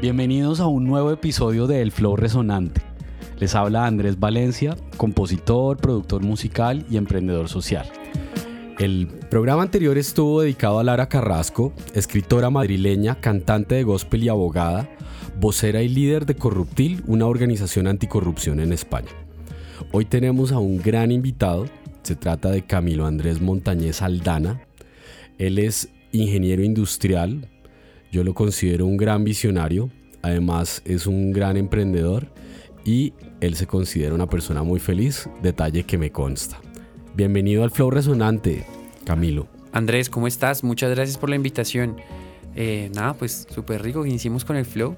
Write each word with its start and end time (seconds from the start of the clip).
Bienvenidos 0.00 0.60
a 0.60 0.66
un 0.66 0.84
nuevo 0.84 1.10
episodio 1.10 1.66
de 1.66 1.82
El 1.82 1.92
Flow 1.92 2.16
Resonante. 2.16 2.82
Les 3.38 3.54
habla 3.54 3.86
Andrés 3.86 4.20
Valencia, 4.20 4.76
compositor, 4.96 5.76
productor 5.78 6.22
musical 6.22 6.86
y 6.90 6.96
emprendedor 6.96 7.48
social. 7.48 7.86
El 8.78 9.06
programa 9.30 9.62
anterior 9.62 9.98
estuvo 9.98 10.42
dedicado 10.42 10.78
a 10.78 10.84
Lara 10.84 11.08
Carrasco, 11.08 11.72
escritora 11.94 12.50
madrileña, 12.50 13.20
cantante 13.20 13.74
de 13.76 13.82
gospel 13.82 14.24
y 14.24 14.28
abogada, 14.28 14.88
vocera 15.40 15.82
y 15.82 15.88
líder 15.88 16.26
de 16.26 16.36
Corruptil, 16.36 17.02
una 17.06 17.26
organización 17.26 17.86
anticorrupción 17.86 18.60
en 18.60 18.72
España. 18.72 19.10
Hoy 19.92 20.04
tenemos 20.04 20.52
a 20.52 20.58
un 20.58 20.82
gran 20.82 21.12
invitado, 21.12 21.66
se 22.02 22.16
trata 22.16 22.50
de 22.50 22.62
Camilo 22.62 23.06
Andrés 23.06 23.40
Montañez 23.40 24.02
Aldana. 24.02 24.60
Él 25.38 25.58
es 25.58 25.88
ingeniero 26.12 26.62
industrial, 26.62 27.48
yo 28.12 28.22
lo 28.22 28.34
considero 28.34 28.86
un 28.86 28.96
gran 28.96 29.24
visionario, 29.24 29.90
además 30.22 30.80
es 30.84 31.06
un 31.06 31.32
gran 31.32 31.56
emprendedor 31.56 32.28
y 32.84 33.14
él 33.40 33.56
se 33.56 33.66
considera 33.66 34.14
una 34.14 34.28
persona 34.28 34.62
muy 34.62 34.78
feliz, 34.78 35.28
detalle 35.42 35.82
que 35.82 35.98
me 35.98 36.12
consta. 36.12 36.60
Bienvenido 37.16 37.64
al 37.64 37.72
Flow 37.72 37.90
Resonante, 37.90 38.64
Camilo. 39.04 39.48
Andrés, 39.72 40.08
¿cómo 40.08 40.28
estás? 40.28 40.62
Muchas 40.62 40.94
gracias 40.94 41.18
por 41.18 41.30
la 41.30 41.36
invitación. 41.36 41.96
Eh, 42.54 42.90
nada, 42.94 43.14
pues 43.14 43.48
súper 43.52 43.82
rico 43.82 44.04
que 44.04 44.10
iniciemos 44.10 44.44
con 44.44 44.54
el 44.54 44.64
Flow. 44.64 44.94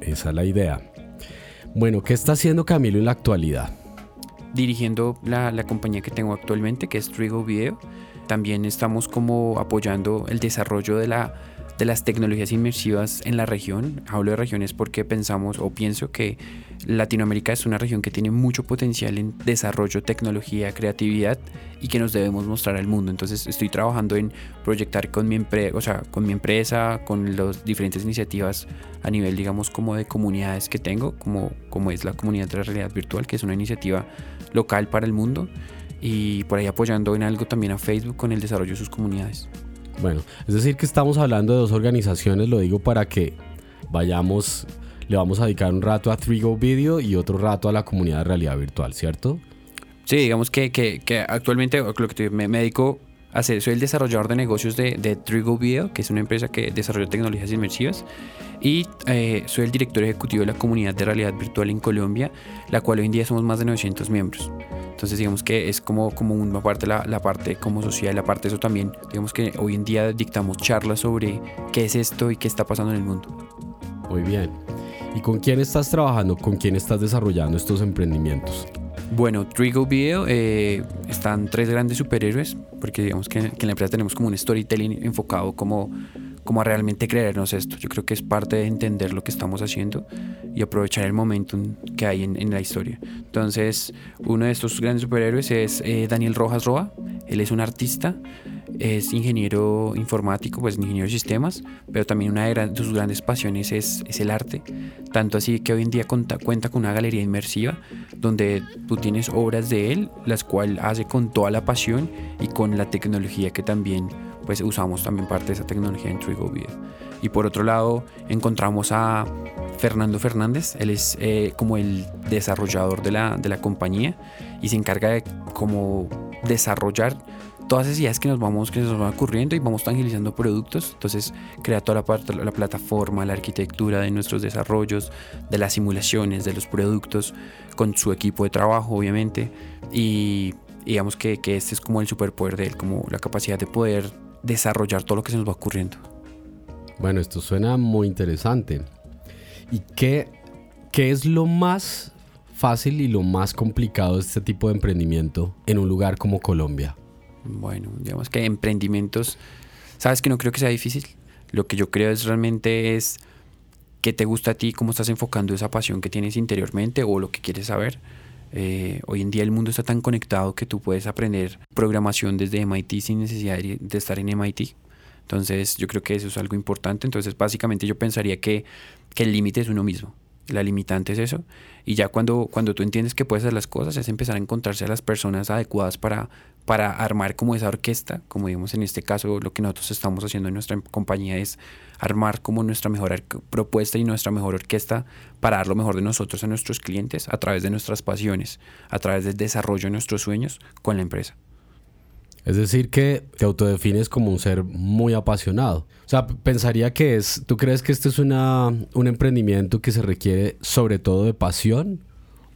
Esa 0.00 0.30
es 0.30 0.34
la 0.34 0.44
idea. 0.44 0.82
Bueno, 1.76 2.02
¿qué 2.02 2.14
está 2.14 2.32
haciendo 2.32 2.64
Camilo 2.64 2.98
en 2.98 3.04
la 3.04 3.12
actualidad? 3.12 3.70
Dirigiendo 4.54 5.18
la, 5.24 5.50
la 5.52 5.64
compañía 5.64 6.00
que 6.00 6.10
tengo 6.10 6.32
actualmente, 6.32 6.88
que 6.88 6.98
es 6.98 7.10
Trigo 7.10 7.44
Video. 7.44 7.78
También 8.26 8.64
estamos 8.64 9.08
como 9.08 9.58
apoyando 9.58 10.26
el 10.28 10.38
desarrollo 10.38 10.96
de 10.96 11.08
la 11.08 11.34
de 11.78 11.84
las 11.84 12.04
tecnologías 12.04 12.50
inmersivas 12.50 13.22
en 13.24 13.36
la 13.36 13.46
región. 13.46 14.02
Hablo 14.08 14.32
de 14.32 14.36
regiones 14.36 14.74
porque 14.74 15.04
pensamos 15.04 15.60
o 15.60 15.70
pienso 15.70 16.10
que 16.10 16.36
Latinoamérica 16.86 17.52
es 17.52 17.66
una 17.66 17.78
región 17.78 18.02
que 18.02 18.10
tiene 18.10 18.32
mucho 18.32 18.64
potencial 18.64 19.16
en 19.16 19.38
desarrollo, 19.38 20.02
tecnología, 20.02 20.72
creatividad 20.72 21.38
y 21.80 21.86
que 21.86 22.00
nos 22.00 22.12
debemos 22.12 22.46
mostrar 22.46 22.76
al 22.76 22.88
mundo. 22.88 23.12
Entonces 23.12 23.46
estoy 23.46 23.68
trabajando 23.68 24.16
en 24.16 24.32
proyectar 24.64 25.12
con 25.12 25.28
mi, 25.28 25.36
empresa, 25.36 25.76
o 25.76 25.80
sea, 25.80 26.02
con 26.10 26.26
mi 26.26 26.32
empresa, 26.32 27.02
con 27.04 27.36
las 27.36 27.64
diferentes 27.64 28.02
iniciativas 28.02 28.66
a 29.02 29.10
nivel, 29.10 29.36
digamos, 29.36 29.70
como 29.70 29.94
de 29.94 30.04
comunidades 30.04 30.68
que 30.68 30.80
tengo, 30.80 31.16
como, 31.16 31.52
como 31.70 31.92
es 31.92 32.04
la 32.04 32.12
comunidad 32.12 32.48
de 32.48 32.58
la 32.58 32.62
realidad 32.64 32.92
virtual, 32.92 33.26
que 33.26 33.36
es 33.36 33.44
una 33.44 33.54
iniciativa 33.54 34.04
local 34.52 34.88
para 34.88 35.06
el 35.06 35.12
mundo 35.12 35.48
y 36.00 36.44
por 36.44 36.58
ahí 36.58 36.66
apoyando 36.66 37.14
en 37.14 37.22
algo 37.22 37.46
también 37.46 37.72
a 37.72 37.78
Facebook 37.78 38.16
con 38.16 38.32
el 38.32 38.40
desarrollo 38.40 38.70
de 38.70 38.76
sus 38.76 38.90
comunidades. 38.90 39.48
Bueno, 40.00 40.22
es 40.46 40.54
decir 40.54 40.76
que 40.76 40.86
estamos 40.86 41.18
hablando 41.18 41.54
de 41.54 41.58
dos 41.60 41.72
organizaciones, 41.72 42.48
lo 42.48 42.60
digo 42.60 42.78
para 42.78 43.08
que 43.08 43.34
vayamos, 43.90 44.66
le 45.08 45.16
vamos 45.16 45.40
a 45.40 45.46
dedicar 45.46 45.72
un 45.72 45.82
rato 45.82 46.12
a 46.12 46.16
3Go 46.16 46.58
Video 46.58 47.00
y 47.00 47.16
otro 47.16 47.38
rato 47.38 47.68
a 47.68 47.72
la 47.72 47.84
comunidad 47.84 48.18
de 48.18 48.24
realidad 48.24 48.56
virtual, 48.56 48.94
¿cierto? 48.94 49.40
Sí, 50.04 50.16
digamos 50.16 50.50
que, 50.50 50.70
que, 50.70 51.00
que 51.00 51.20
actualmente 51.20 51.78
lo 51.78 51.94
que 51.94 52.30
me, 52.30 52.48
me 52.48 52.58
dedico 52.58 53.00
hacer, 53.40 53.62
soy 53.62 53.74
el 53.74 53.80
desarrollador 53.80 54.28
de 54.28 54.36
negocios 54.36 54.76
de, 54.76 54.96
de 54.98 55.18
3Go 55.18 55.58
Video, 55.58 55.92
que 55.92 56.02
es 56.02 56.10
una 56.10 56.20
empresa 56.20 56.48
que 56.48 56.70
desarrolla 56.70 57.08
tecnologías 57.08 57.50
inmersivas, 57.52 58.04
y 58.60 58.86
eh, 59.06 59.44
soy 59.46 59.64
el 59.64 59.70
director 59.70 60.02
ejecutivo 60.02 60.40
de 60.40 60.52
la 60.52 60.58
comunidad 60.58 60.94
de 60.94 61.04
realidad 61.04 61.32
virtual 61.34 61.70
en 61.70 61.80
Colombia, 61.80 62.30
la 62.70 62.80
cual 62.80 63.00
hoy 63.00 63.06
en 63.06 63.12
día 63.12 63.24
somos 63.24 63.42
más 63.42 63.58
de 63.58 63.64
900 63.66 64.10
miembros. 64.10 64.50
Entonces 64.90 65.18
digamos 65.18 65.42
que 65.42 65.68
es 65.68 65.80
como, 65.80 66.10
como 66.10 66.34
una 66.34 66.60
parte, 66.60 66.86
la, 66.86 67.04
la 67.06 67.20
parte 67.20 67.56
como 67.56 67.82
social, 67.82 68.16
la 68.16 68.24
parte 68.24 68.48
eso 68.48 68.58
también, 68.58 68.92
digamos 69.10 69.32
que 69.32 69.52
hoy 69.58 69.74
en 69.74 69.84
día 69.84 70.12
dictamos 70.12 70.56
charlas 70.56 71.00
sobre 71.00 71.40
qué 71.72 71.84
es 71.84 71.94
esto 71.94 72.30
y 72.30 72.36
qué 72.36 72.48
está 72.48 72.66
pasando 72.66 72.92
en 72.92 72.98
el 72.98 73.04
mundo. 73.04 73.28
Muy 74.10 74.22
bien. 74.22 74.50
¿Y 75.14 75.20
con 75.20 75.38
quién 75.38 75.60
estás 75.60 75.90
trabajando? 75.90 76.36
¿Con 76.36 76.56
quién 76.56 76.76
estás 76.76 77.00
desarrollando 77.00 77.56
estos 77.56 77.80
emprendimientos? 77.80 78.66
Bueno, 79.10 79.46
Trigo 79.46 79.86
Video 79.86 80.26
eh, 80.28 80.82
están 81.08 81.48
tres 81.48 81.68
grandes 81.68 81.98
superhéroes, 81.98 82.56
porque 82.80 83.02
digamos 83.02 83.28
que, 83.28 83.38
en 83.38 83.52
la 83.62 83.70
empresa 83.70 83.90
tenemos 83.90 84.14
como 84.14 84.28
un 84.28 84.36
storytelling 84.36 85.04
enfocado 85.04 85.52
como 85.54 85.90
como 86.48 86.62
a 86.62 86.64
realmente 86.64 87.06
creernos 87.08 87.52
esto. 87.52 87.76
Yo 87.76 87.90
creo 87.90 88.06
que 88.06 88.14
es 88.14 88.22
parte 88.22 88.56
de 88.56 88.64
entender 88.64 89.12
lo 89.12 89.22
que 89.22 89.30
estamos 89.30 89.60
haciendo 89.60 90.06
y 90.54 90.62
aprovechar 90.62 91.04
el 91.04 91.12
momento 91.12 91.58
que 91.94 92.06
hay 92.06 92.24
en, 92.24 92.50
la 92.50 92.58
historia. 92.58 92.98
Entonces, 93.02 93.92
uno 94.20 94.46
de 94.46 94.52
estos 94.52 94.80
grandes 94.80 95.02
superhéroes 95.02 95.50
es 95.50 95.82
eh, 95.84 96.06
Daniel 96.08 96.34
Rojas 96.34 96.64
Roa. 96.64 96.94
Él 97.26 97.42
es 97.42 97.50
un 97.50 97.60
artista, 97.60 98.16
es 98.78 99.12
ingeniero 99.12 99.92
informático, 99.96 100.60
pues 100.60 100.76
ingeniero 100.76 101.06
de 101.06 101.12
sistemas, 101.12 101.62
pero 101.92 102.04
también 102.06 102.32
una 102.32 102.46
de, 102.46 102.76
sus 102.76 102.92
grandes 102.92 103.22
pasiones 103.22 103.72
es, 103.72 104.04
es, 104.06 104.20
el 104.20 104.30
arte. 104.30 104.62
Tanto 105.12 105.38
así 105.38 105.60
que 105.60 105.72
hoy 105.72 105.82
en 105.82 105.90
día 105.90 106.04
cuenta, 106.04 106.38
cuenta 106.38 106.68
con 106.68 106.80
una 106.80 106.92
galería 106.92 107.22
inmersiva 107.22 107.78
donde 108.16 108.62
tú 108.86 108.96
tienes 108.96 109.28
obras 109.28 109.68
de 109.68 109.92
él, 109.92 110.10
las 110.26 110.44
cuales 110.44 110.78
hace 110.82 111.04
con 111.04 111.32
toda 111.32 111.50
la 111.50 111.64
pasión 111.64 112.10
y 112.40 112.48
con 112.48 112.76
la 112.76 112.90
tecnología 112.90 113.50
que 113.50 113.62
también 113.62 114.08
pues 114.46 114.60
usamos 114.62 115.02
también 115.02 115.28
parte 115.28 115.48
de 115.48 115.52
esa 115.52 115.66
tecnología 115.66 116.10
en 116.10 116.18
Trigo 116.20 116.48
Video. 116.48 116.70
Y 117.20 117.28
por 117.28 117.46
otro 117.46 117.64
lado 117.64 118.04
encontramos 118.28 118.92
a 118.92 119.26
Fernando 119.78 120.18
Fernández, 120.18 120.74
él 120.78 120.90
es 120.90 121.16
eh, 121.20 121.52
como 121.56 121.76
el 121.76 122.06
desarrollador 122.30 123.02
de 123.02 123.12
la, 123.12 123.36
de 123.36 123.48
la 123.48 123.60
compañía 123.60 124.16
y 124.62 124.68
se 124.70 124.76
encarga 124.76 125.10
de 125.10 125.22
como 125.52 126.08
desarrollar 126.44 127.16
todas 127.68 127.86
esas 127.86 128.00
ideas 128.00 128.18
que 128.18 128.28
nos 128.28 128.38
vamos 128.38 128.70
que 128.70 128.80
nos 128.80 128.98
van 128.98 129.12
ocurriendo 129.12 129.54
y 129.54 129.58
vamos 129.58 129.84
tangibilizando 129.84 130.34
productos 130.34 130.92
entonces 130.94 131.34
crea 131.62 131.80
toda 131.80 131.96
la, 131.96 132.04
parte, 132.04 132.34
la 132.34 132.50
plataforma 132.50 133.24
la 133.24 133.34
arquitectura 133.34 134.00
de 134.00 134.10
nuestros 134.10 134.42
desarrollos 134.42 135.12
de 135.50 135.58
las 135.58 135.74
simulaciones 135.74 136.44
de 136.44 136.54
los 136.54 136.66
productos 136.66 137.34
con 137.76 137.96
su 137.96 138.12
equipo 138.12 138.44
de 138.44 138.50
trabajo 138.50 138.96
obviamente 138.96 139.52
y 139.92 140.54
digamos 140.84 141.16
que, 141.16 141.38
que 141.38 141.56
este 141.56 141.74
es 141.74 141.80
como 141.80 142.00
el 142.00 142.06
superpoder 142.06 142.56
de 142.56 142.66
él 142.66 142.76
como 142.76 143.04
la 143.10 143.18
capacidad 143.18 143.58
de 143.58 143.66
poder 143.66 144.10
desarrollar 144.42 145.02
todo 145.02 145.16
lo 145.16 145.22
que 145.22 145.32
se 145.32 145.36
nos 145.36 145.46
va 145.46 145.52
ocurriendo. 145.52 145.96
Bueno, 146.98 147.20
esto 147.20 147.40
suena 147.40 147.76
muy 147.76 148.06
interesante. 148.06 148.82
¿Y 149.70 149.80
qué, 149.80 150.28
qué 150.90 151.10
es 151.10 151.24
lo 151.24 151.46
más 151.46 152.12
fácil 152.54 153.00
y 153.00 153.08
lo 153.08 153.22
más 153.22 153.54
complicado 153.54 154.14
de 154.14 154.20
este 154.20 154.40
tipo 154.40 154.68
de 154.68 154.74
emprendimiento 154.74 155.54
en 155.66 155.78
un 155.78 155.88
lugar 155.88 156.16
como 156.16 156.40
Colombia? 156.40 156.96
Bueno, 157.44 157.90
digamos 157.98 158.28
que 158.28 158.44
emprendimientos, 158.44 159.38
sabes 159.98 160.22
que 160.22 160.28
no 160.28 160.38
creo 160.38 160.52
que 160.52 160.60
sea 160.60 160.68
difícil. 160.68 161.06
Lo 161.50 161.66
que 161.66 161.76
yo 161.76 161.90
creo 161.90 162.10
es 162.10 162.24
realmente 162.24 162.96
es 162.96 163.18
qué 164.02 164.12
te 164.12 164.24
gusta 164.24 164.52
a 164.52 164.54
ti, 164.54 164.72
cómo 164.72 164.90
estás 164.90 165.08
enfocando 165.08 165.54
esa 165.54 165.70
pasión 165.70 166.00
que 166.00 166.10
tienes 166.10 166.36
interiormente 166.36 167.02
o 167.02 167.18
lo 167.18 167.30
que 167.30 167.40
quieres 167.40 167.66
saber. 167.66 167.98
Eh, 168.52 169.00
hoy 169.06 169.20
en 169.20 169.30
día 169.30 169.42
el 169.42 169.50
mundo 169.50 169.70
está 169.70 169.82
tan 169.82 170.00
conectado 170.00 170.54
que 170.54 170.64
tú 170.66 170.80
puedes 170.80 171.06
aprender 171.06 171.58
programación 171.74 172.36
desde 172.36 172.64
MIT 172.64 173.00
sin 173.00 173.20
necesidad 173.20 173.58
de 173.58 173.98
estar 173.98 174.18
en 174.18 174.28
MIT. 174.28 174.74
Entonces 175.22 175.76
yo 175.76 175.86
creo 175.86 176.02
que 176.02 176.14
eso 176.14 176.28
es 176.28 176.38
algo 176.38 176.56
importante. 176.56 177.06
Entonces 177.06 177.36
básicamente 177.36 177.86
yo 177.86 177.98
pensaría 177.98 178.40
que, 178.40 178.64
que 179.14 179.24
el 179.24 179.32
límite 179.32 179.60
es 179.60 179.68
uno 179.68 179.84
mismo. 179.84 180.14
La 180.48 180.62
limitante 180.62 181.12
es 181.12 181.18
eso. 181.18 181.44
Y 181.84 181.94
ya 181.94 182.08
cuando, 182.08 182.48
cuando 182.50 182.74
tú 182.74 182.82
entiendes 182.82 183.14
que 183.14 183.24
puedes 183.24 183.44
hacer 183.44 183.52
las 183.52 183.66
cosas 183.66 183.96
es 183.96 184.08
empezar 184.08 184.36
a 184.36 184.38
encontrarse 184.38 184.84
a 184.84 184.88
las 184.88 185.02
personas 185.02 185.50
adecuadas 185.50 185.98
para, 185.98 186.28
para 186.64 186.90
armar 186.90 187.36
como 187.36 187.54
esa 187.54 187.68
orquesta. 187.68 188.22
Como 188.28 188.48
digamos 188.48 188.74
en 188.74 188.82
este 188.82 189.02
caso 189.02 189.40
lo 189.40 189.52
que 189.52 189.62
nosotros 189.62 189.90
estamos 189.90 190.24
haciendo 190.24 190.48
en 190.48 190.54
nuestra 190.54 190.80
compañía 190.90 191.36
es 191.36 191.58
armar 191.98 192.40
como 192.40 192.62
nuestra 192.62 192.90
mejor 192.90 193.22
propuesta 193.50 193.98
y 193.98 194.04
nuestra 194.04 194.32
mejor 194.32 194.54
orquesta 194.54 195.04
para 195.40 195.58
dar 195.58 195.66
lo 195.66 195.74
mejor 195.74 195.96
de 195.96 196.02
nosotros 196.02 196.44
a 196.44 196.46
nuestros 196.46 196.80
clientes 196.80 197.28
a 197.28 197.38
través 197.38 197.62
de 197.62 197.70
nuestras 197.70 198.02
pasiones, 198.02 198.60
a 198.88 198.98
través 198.98 199.24
del 199.24 199.36
desarrollo 199.36 199.84
de 199.84 199.90
nuestros 199.90 200.22
sueños 200.22 200.60
con 200.82 200.96
la 200.96 201.02
empresa. 201.02 201.36
Es 202.48 202.56
decir, 202.56 202.88
que 202.88 203.24
te 203.36 203.44
autodefines 203.44 204.08
como 204.08 204.30
un 204.30 204.38
ser 204.38 204.64
muy 204.64 205.12
apasionado. 205.12 205.86
O 206.06 206.08
sea, 206.08 206.26
pensaría 206.26 206.94
que 206.94 207.16
es, 207.16 207.42
¿tú 207.44 207.58
crees 207.58 207.82
que 207.82 207.92
este 207.92 208.08
es 208.08 208.18
una, 208.18 208.68
un 208.94 209.06
emprendimiento 209.06 209.82
que 209.82 209.92
se 209.92 210.00
requiere 210.00 210.56
sobre 210.62 210.98
todo 210.98 211.24
de 211.24 211.34
pasión 211.34 212.00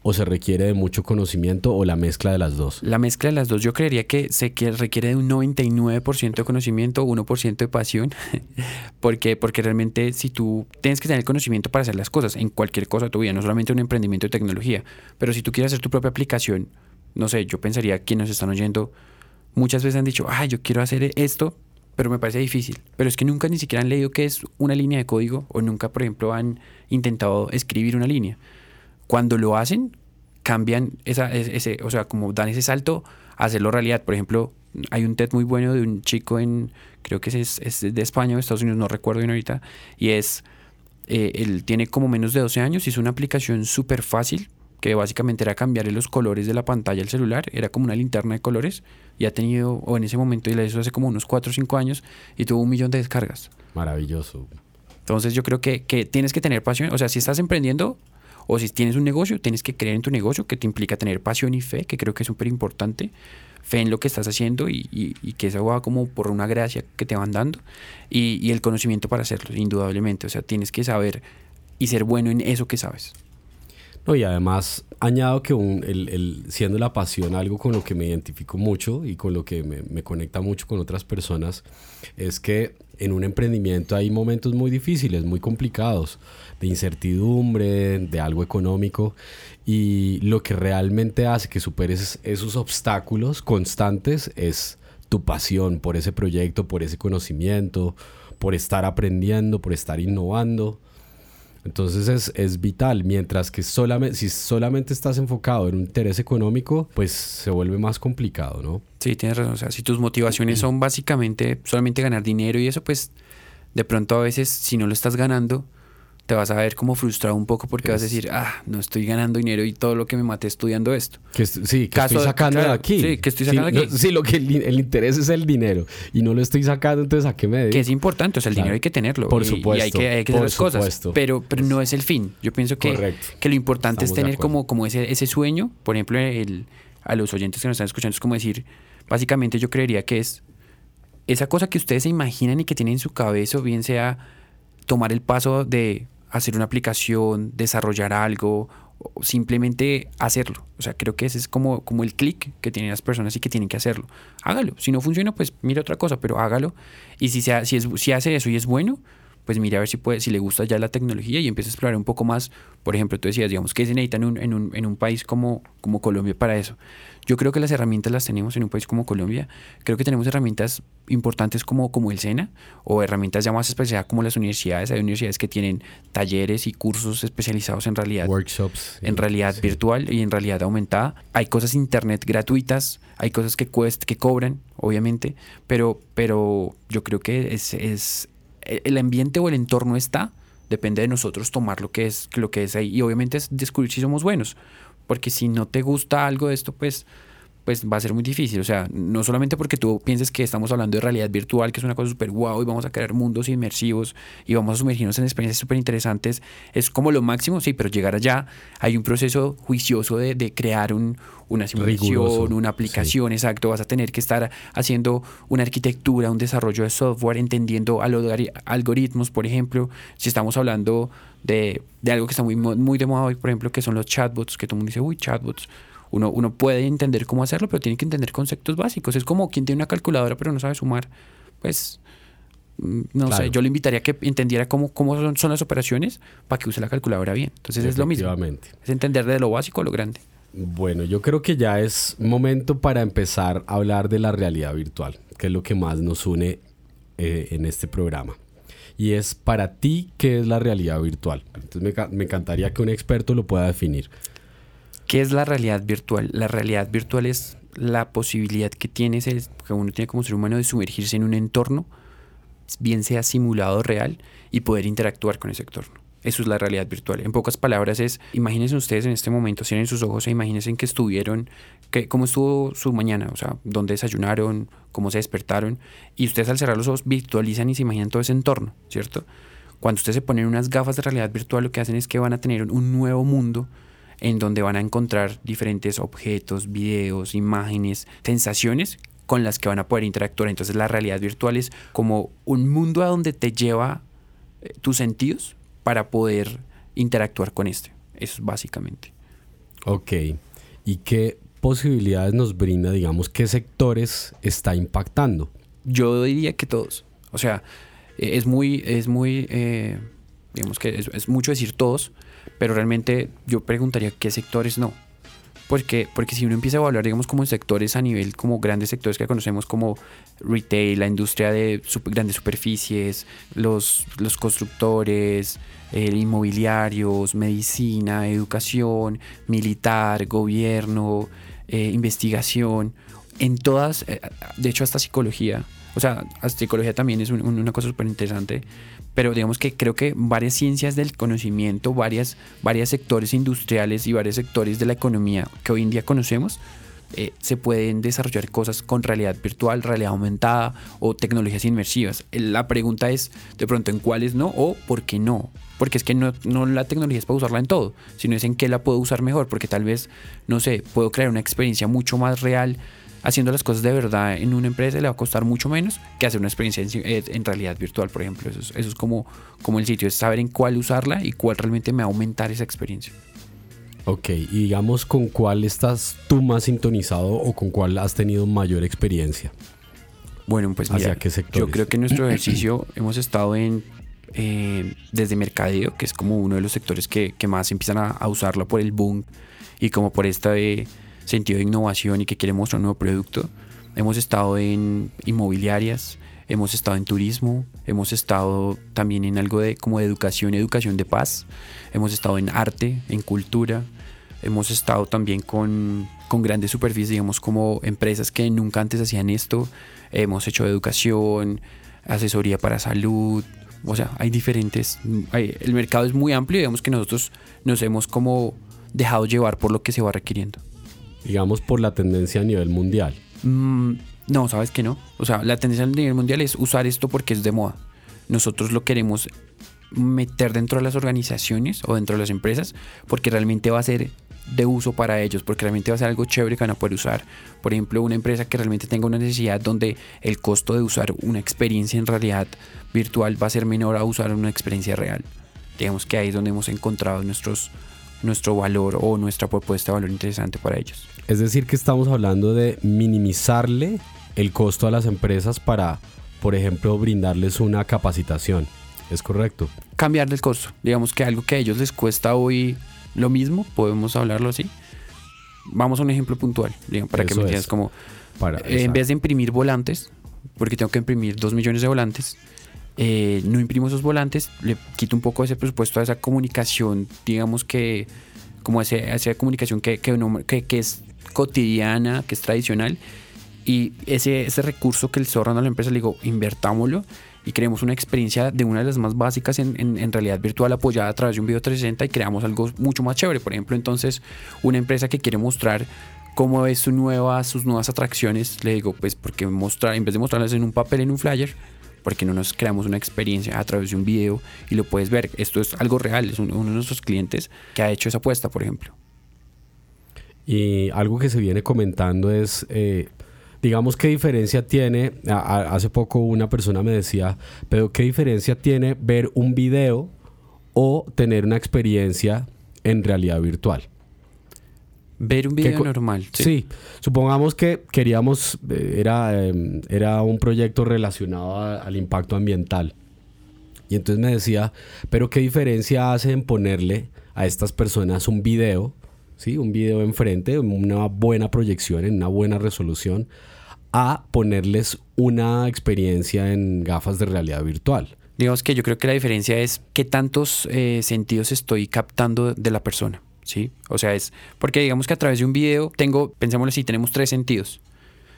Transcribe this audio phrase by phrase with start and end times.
[0.00, 2.82] o se requiere de mucho conocimiento o la mezcla de las dos?
[2.82, 3.60] La mezcla de las dos.
[3.60, 8.14] Yo creería que se requiere de un 99% de conocimiento, 1% de pasión.
[9.00, 12.88] porque, porque realmente si tú tienes que tener conocimiento para hacer las cosas, en cualquier
[12.88, 14.84] cosa de tu vida, no solamente un emprendimiento de tecnología,
[15.18, 16.68] pero si tú quieres hacer tu propia aplicación,
[17.14, 18.90] no sé, yo pensaría que nos están oyendo,
[19.54, 21.56] muchas veces han dicho, ah, yo quiero hacer esto,
[21.96, 22.78] pero me parece difícil.
[22.96, 25.60] Pero es que nunca ni siquiera han leído qué es una línea de código o
[25.60, 28.38] nunca, por ejemplo, han intentado escribir una línea
[29.12, 29.94] cuando lo hacen,
[30.42, 33.04] cambian esa, ese, o sea, como dan ese salto
[33.36, 34.02] a hacerlo realidad.
[34.04, 34.54] Por ejemplo,
[34.90, 36.72] hay un TED muy bueno de un chico en,
[37.02, 39.60] creo que es, es de España o Estados Unidos, no recuerdo bien ahorita,
[39.98, 40.44] y es,
[41.08, 44.48] eh, él tiene como menos de 12 años, hizo una aplicación súper fácil,
[44.82, 48.34] que básicamente era cambiarle los colores de la pantalla al celular, era como una linterna
[48.34, 48.82] de colores,
[49.16, 51.52] y ha tenido, o en ese momento, y la hizo hace como unos 4 o
[51.52, 52.02] 5 años,
[52.36, 53.52] y tuvo un millón de descargas.
[53.74, 54.48] Maravilloso.
[54.98, 57.96] Entonces yo creo que, que tienes que tener pasión, o sea, si estás emprendiendo,
[58.48, 61.22] o si tienes un negocio, tienes que creer en tu negocio, que te implica tener
[61.22, 63.12] pasión y fe, que creo que es súper importante.
[63.62, 66.84] Fe en lo que estás haciendo y, y, que eso va como por una gracia
[66.96, 67.60] que te van dando.
[68.10, 70.26] Y, y el conocimiento para hacerlo, indudablemente.
[70.26, 71.22] O sea, tienes que saber
[71.78, 73.12] y ser bueno en eso que sabes.
[74.06, 77.94] No, y además añado que un, el, el, siendo la pasión algo con lo que
[77.94, 81.64] me identifico mucho y con lo que me, me, conecta mucho con otras personas,
[82.16, 86.20] es que en un emprendimiento hay momentos muy difíciles, muy complicados,
[86.60, 89.14] de incertidumbre, de algo económico,
[89.66, 94.78] y lo que realmente hace que superes esos obstáculos constantes es
[95.08, 97.96] tu pasión por ese proyecto, por ese conocimiento,
[98.38, 100.80] por estar aprendiendo, por estar innovando.
[101.64, 106.88] Entonces es, es, vital, mientras que solamente, si solamente estás enfocado en un interés económico,
[106.94, 108.82] pues se vuelve más complicado, ¿no?
[108.98, 109.54] Sí, tienes razón.
[109.54, 113.12] O sea, si tus motivaciones son básicamente solamente ganar dinero y eso, pues
[113.74, 115.64] de pronto a veces si no lo estás ganando,
[116.26, 119.04] te vas a ver como frustrado un poco porque vas a decir, ah, no estoy
[119.04, 121.18] ganando dinero y todo lo que me maté estudiando esto.
[121.32, 123.00] Que sí, que estoy sacando de aquí.
[123.00, 123.98] Sí, que estoy sacando sí, aquí.
[123.98, 127.36] sí, lo que el, interés es el dinero y no lo estoy sacando, entonces ¿a
[127.36, 127.72] qué me dedico?
[127.72, 129.28] Que es importante, o sea, el dinero hay que tenerlo.
[129.28, 129.78] Por supuesto.
[129.78, 131.00] Y, hay que, hay que hacer las cosas.
[131.12, 132.34] Pero, pero no es el fin.
[132.42, 135.70] Yo pienso que, que lo importante es tener como, como ese, ese sueño.
[135.82, 136.66] Por ejemplo, el,
[137.02, 138.64] a los oyentes que nos están escuchando, es como decir,
[139.08, 140.42] básicamente yo creería que es
[141.26, 144.18] esa cosa que ustedes se imaginan y que tienen en su cabeza, bien sea
[144.86, 148.68] tomar el paso de hacer una aplicación, desarrollar algo,
[149.14, 150.64] o simplemente hacerlo.
[150.78, 153.40] O sea, creo que ese es como, como el clic que tienen las personas y
[153.40, 154.06] que tienen que hacerlo.
[154.42, 154.74] Hágalo.
[154.78, 156.74] Si no funciona, pues mire otra cosa, pero hágalo.
[157.18, 158.98] Y si, si, es, si hace eso y es bueno,
[159.44, 161.72] pues mire a ver si puede, si le gusta ya la tecnología y empieza a
[161.72, 162.50] explorar un poco más.
[162.82, 165.24] Por ejemplo, tú decías, digamos, ¿qué se necesita en un, en un, en un país
[165.24, 166.76] como, como Colombia para eso?
[167.24, 169.48] Yo creo que las herramientas las tenemos en un país como Colombia.
[169.84, 172.50] Creo que tenemos herramientas importantes como, como el SENA
[172.84, 174.90] o herramientas ya más especializadas como las universidades.
[174.90, 178.28] Hay universidades que tienen talleres y cursos especializados en realidad.
[178.28, 178.98] Workshops.
[179.02, 181.14] En realidad virtual y en realidad aumentada.
[181.32, 185.36] Hay cosas internet gratuitas, hay cosas que cuest, que cobran, obviamente,
[185.68, 188.28] pero, pero yo creo que es, es
[188.66, 190.32] el ambiente o el entorno está,
[190.70, 192.88] depende de nosotros tomar lo que es, lo que es ahí.
[192.88, 194.56] Y obviamente es descubrir si somos buenos.
[195.06, 197.06] Porque si no te gusta algo de esto, pues
[197.64, 198.60] pues va a ser muy difícil.
[198.60, 201.84] O sea, no solamente porque tú pienses que estamos hablando de realidad virtual, que es
[201.84, 204.14] una cosa súper guau y vamos a crear mundos inmersivos
[204.46, 206.42] y vamos a sumergirnos en experiencias súper interesantes,
[206.72, 208.46] es como lo máximo, sí, pero llegar allá
[208.80, 211.16] hay un proceso juicioso de, de crear un,
[211.52, 213.68] una simulación, una aplicación, exacto.
[213.68, 219.46] Vas a tener que estar haciendo una arquitectura, un desarrollo de software, entendiendo algoritmos, por
[219.46, 219.90] ejemplo.
[220.16, 221.10] Si estamos hablando
[221.42, 224.06] de, de algo que está muy, muy de moda hoy, por ejemplo, que son los
[224.06, 225.68] chatbots, que todo el mundo dice, uy, chatbots
[226.12, 229.16] uno, uno puede entender cómo hacerlo, pero tiene que entender conceptos básicos.
[229.16, 231.08] Es como quien tiene una calculadora pero no sabe sumar.
[231.60, 232.00] Pues,
[232.76, 236.60] mm, no sé, yo le invitaría a que entendiera cómo, cómo son, las operaciones para
[236.60, 237.50] que use la calculadora bien.
[237.56, 238.30] Entonces es lo mismo.
[238.82, 240.20] Es entender de lo básico a lo grande.
[240.52, 245.18] Bueno, yo creo que ya es momento para empezar a hablar de la realidad virtual,
[245.38, 246.60] que es lo que más nos une
[247.16, 248.34] eh, en este programa.
[248.98, 251.42] Y es para ti, ¿qué es la realidad virtual?
[251.54, 254.10] Entonces me, me encantaría que un experto lo pueda definir.
[255.12, 256.30] ¿Qué es la realidad virtual?
[256.32, 259.26] La realidad virtual es la posibilidad que tienes,
[259.66, 261.84] que uno tiene como ser humano de sumergirse en un entorno,
[262.78, 264.16] bien sea simulado o real,
[264.50, 266.00] y poder interactuar con ese entorno.
[266.22, 267.20] Eso es la realidad virtual.
[267.20, 270.86] En pocas palabras es, imagínense ustedes en este momento, cierren sus ojos e imagínense que
[270.86, 271.50] estuvieron,
[271.90, 275.78] que, cómo estuvo su mañana, o sea, dónde desayunaron, cómo se despertaron,
[276.16, 279.26] y ustedes al cerrar los ojos virtualizan y se imaginan todo ese entorno, ¿cierto?
[279.78, 282.32] Cuando ustedes se ponen unas gafas de realidad virtual, lo que hacen es que van
[282.32, 283.68] a tener un nuevo mundo
[284.22, 289.88] en donde van a encontrar diferentes objetos, videos, imágenes, sensaciones con las que van a
[289.88, 290.48] poder interactuar.
[290.48, 294.02] Entonces la realidad virtual es como un mundo a donde te lleva
[294.60, 296.60] eh, tus sentidos para poder
[296.94, 297.90] interactuar con este.
[298.14, 299.12] Eso es básicamente.
[299.86, 300.12] Ok.
[300.84, 305.50] ¿Y qué posibilidades nos brinda, digamos, qué sectores está impactando?
[305.84, 307.04] Yo diría que todos.
[307.32, 307.64] O sea,
[308.18, 309.98] es muy, es muy, eh,
[310.54, 312.12] digamos que es mucho decir todos,
[312.58, 314.92] pero realmente yo preguntaría qué sectores no.
[315.68, 319.16] Porque, porque si uno empieza a evaluar, digamos, como sectores a nivel, como grandes sectores
[319.16, 319.96] que conocemos como
[320.40, 325.58] retail, la industria de grandes superficies, los, los constructores,
[325.92, 331.28] inmobiliarios, medicina, educación, militar, gobierno,
[331.68, 332.94] eh, investigación,
[333.38, 334.20] en todas, eh,
[334.56, 338.62] de hecho hasta psicología, o sea, psicología también es una cosa súper interesante,
[339.14, 344.36] pero digamos que creo que varias ciencias del conocimiento, varias, varios sectores industriales y varios
[344.36, 346.58] sectores de la economía que hoy en día conocemos,
[347.14, 352.24] eh, se pueden desarrollar cosas con realidad virtual, realidad aumentada o tecnologías inmersivas.
[352.32, 355.50] La pregunta es de pronto en cuáles no o por qué no.
[355.78, 358.54] Porque es que no, no la tecnología es para usarla en todo, sino es en
[358.54, 360.08] qué la puedo usar mejor, porque tal vez,
[360.46, 362.78] no sé, puedo crear una experiencia mucho más real
[363.22, 366.26] haciendo las cosas de verdad en una empresa le va a costar mucho menos que
[366.26, 368.50] hacer una experiencia en, eh, realidad virtual, por ejemplo.
[368.50, 369.26] Eso es, eso es como,
[369.62, 372.50] como el sitio, es saber en cuál usarla y cuál realmente me va a aumentar
[372.50, 373.12] esa experiencia.
[374.04, 378.82] Ok, y digamos con cuál estás tú más sintonizado o con cuál has tenido mayor
[378.82, 379.52] experiencia.
[380.46, 381.16] Bueno, pues mira,
[381.52, 383.84] yo creo que en nuestro ejercicio hemos estado en
[384.34, 388.66] eh, desde mercadeo, que es como uno de los sectores que, más empiezan a, usarlo
[388.66, 389.24] por el boom
[389.78, 390.86] y como por este
[391.24, 393.48] sentido de innovación y que quiere mostrar un nuevo producto.
[393.96, 399.98] Hemos estado en inmobiliarias, hemos estado en turismo, hemos estado también en algo de como
[399.98, 401.46] de educación, educación de paz,
[401.92, 403.84] hemos estado en arte, en cultura,
[404.42, 409.68] hemos estado también con, con grandes superficies, digamos como empresas que nunca antes hacían esto,
[410.10, 411.60] hemos hecho educación,
[412.04, 413.44] asesoría para salud,
[413.84, 414.98] o sea, hay diferentes,
[415.32, 417.32] el mercado es muy amplio, digamos que nosotros
[417.64, 418.54] nos hemos como
[418.92, 420.60] dejado llevar por lo que se va requiriendo.
[421.24, 423.14] Digamos por la tendencia a nivel mundial.
[423.42, 423.94] Mm,
[424.28, 424.98] no, sabes que no.
[425.18, 427.76] O sea, la tendencia a nivel mundial es usar esto porque es de moda.
[428.28, 429.28] Nosotros lo queremos
[429.90, 432.74] meter dentro de las organizaciones o dentro de las empresas
[433.06, 434.10] porque realmente va a ser
[434.56, 436.94] de uso para ellos, porque realmente va a ser algo chévere que van a poder
[436.94, 437.24] usar.
[437.62, 441.38] Por ejemplo, una empresa que realmente tenga una necesidad donde el costo de usar una
[441.38, 442.46] experiencia en realidad
[442.92, 445.24] virtual va a ser menor a usar una experiencia real.
[445.78, 447.70] Digamos que ahí es donde hemos encontrado nuestros,
[448.22, 451.06] nuestro valor o nuestra propuesta de valor interesante para ellos.
[451.28, 454.00] Es decir, que estamos hablando de minimizarle
[454.36, 456.00] el costo a las empresas para,
[456.40, 458.66] por ejemplo, brindarles una capacitación.
[459.10, 459.68] ¿Es correcto?
[459.96, 460.70] Cambiarle el costo.
[460.82, 462.76] Digamos que algo que a ellos les cuesta hoy
[463.14, 464.66] lo mismo, podemos hablarlo así.
[465.66, 466.74] Vamos a un ejemplo puntual,
[467.10, 467.92] para que me entiendas como...
[468.38, 470.10] Para, en vez de imprimir volantes,
[470.56, 472.36] porque tengo que imprimir dos millones de volantes,
[472.96, 477.64] eh, no imprimo esos volantes, le quito un poco ese presupuesto a esa comunicación, digamos
[477.64, 478.06] que
[478.62, 481.02] como ese, esa comunicación que, que, que, es
[481.32, 482.98] cotidiana, que es tradicional,
[483.64, 487.04] y ese, ese recurso que el está ahorrando a la empresa, le digo, invertámoslo
[487.44, 491.08] y creemos una experiencia de una de las más básicas en, en, realidad virtual apoyada
[491.08, 493.40] a través de un video 360 y creamos algo mucho más chévere.
[493.40, 494.22] Por ejemplo, entonces,
[494.62, 495.86] una empresa que quiere mostrar
[496.34, 500.18] cómo es su nueva, sus nuevas atracciones, le digo, pues porque mostrar, en vez de
[500.18, 501.54] mostrarlas en un papel, en un flyer,
[502.02, 505.30] porque no nos creamos una experiencia a través de un video y lo puedes ver.
[505.36, 508.62] Esto es algo real, es uno de nuestros clientes que ha hecho esa apuesta, por
[508.62, 509.01] ejemplo.
[510.46, 513.08] Y algo que se viene comentando es, eh,
[513.62, 519.30] digamos, qué diferencia tiene, hace poco una persona me decía, pero qué diferencia tiene ver
[519.34, 520.08] un video
[520.72, 522.48] o tener una experiencia
[522.84, 523.82] en realidad virtual.
[525.18, 526.26] Ver un video normal.
[526.32, 526.66] ¿sí?
[526.98, 532.94] supongamos que queríamos, eh, era, em, era un proyecto relacionado al impacto ambiental.
[533.88, 534.72] Y entonces me decía,
[535.10, 538.94] pero ¿qué diferencia hace en ponerle a estas personas un video,
[539.42, 539.58] ¿sí?
[539.58, 543.28] un video enfrente, una buena proyección, en una buena resolución,
[543.92, 548.16] a ponerles una experiencia en gafas de realidad virtual?
[548.38, 552.70] Digamos que yo creo que la diferencia es qué tantos eh, sentidos estoy captando de
[552.70, 553.22] la persona.
[553.44, 553.72] ¿sí?
[553.88, 557.12] O sea, es porque digamos que a través de un video tengo, pensémoslo así, tenemos
[557.12, 557.80] tres sentidos.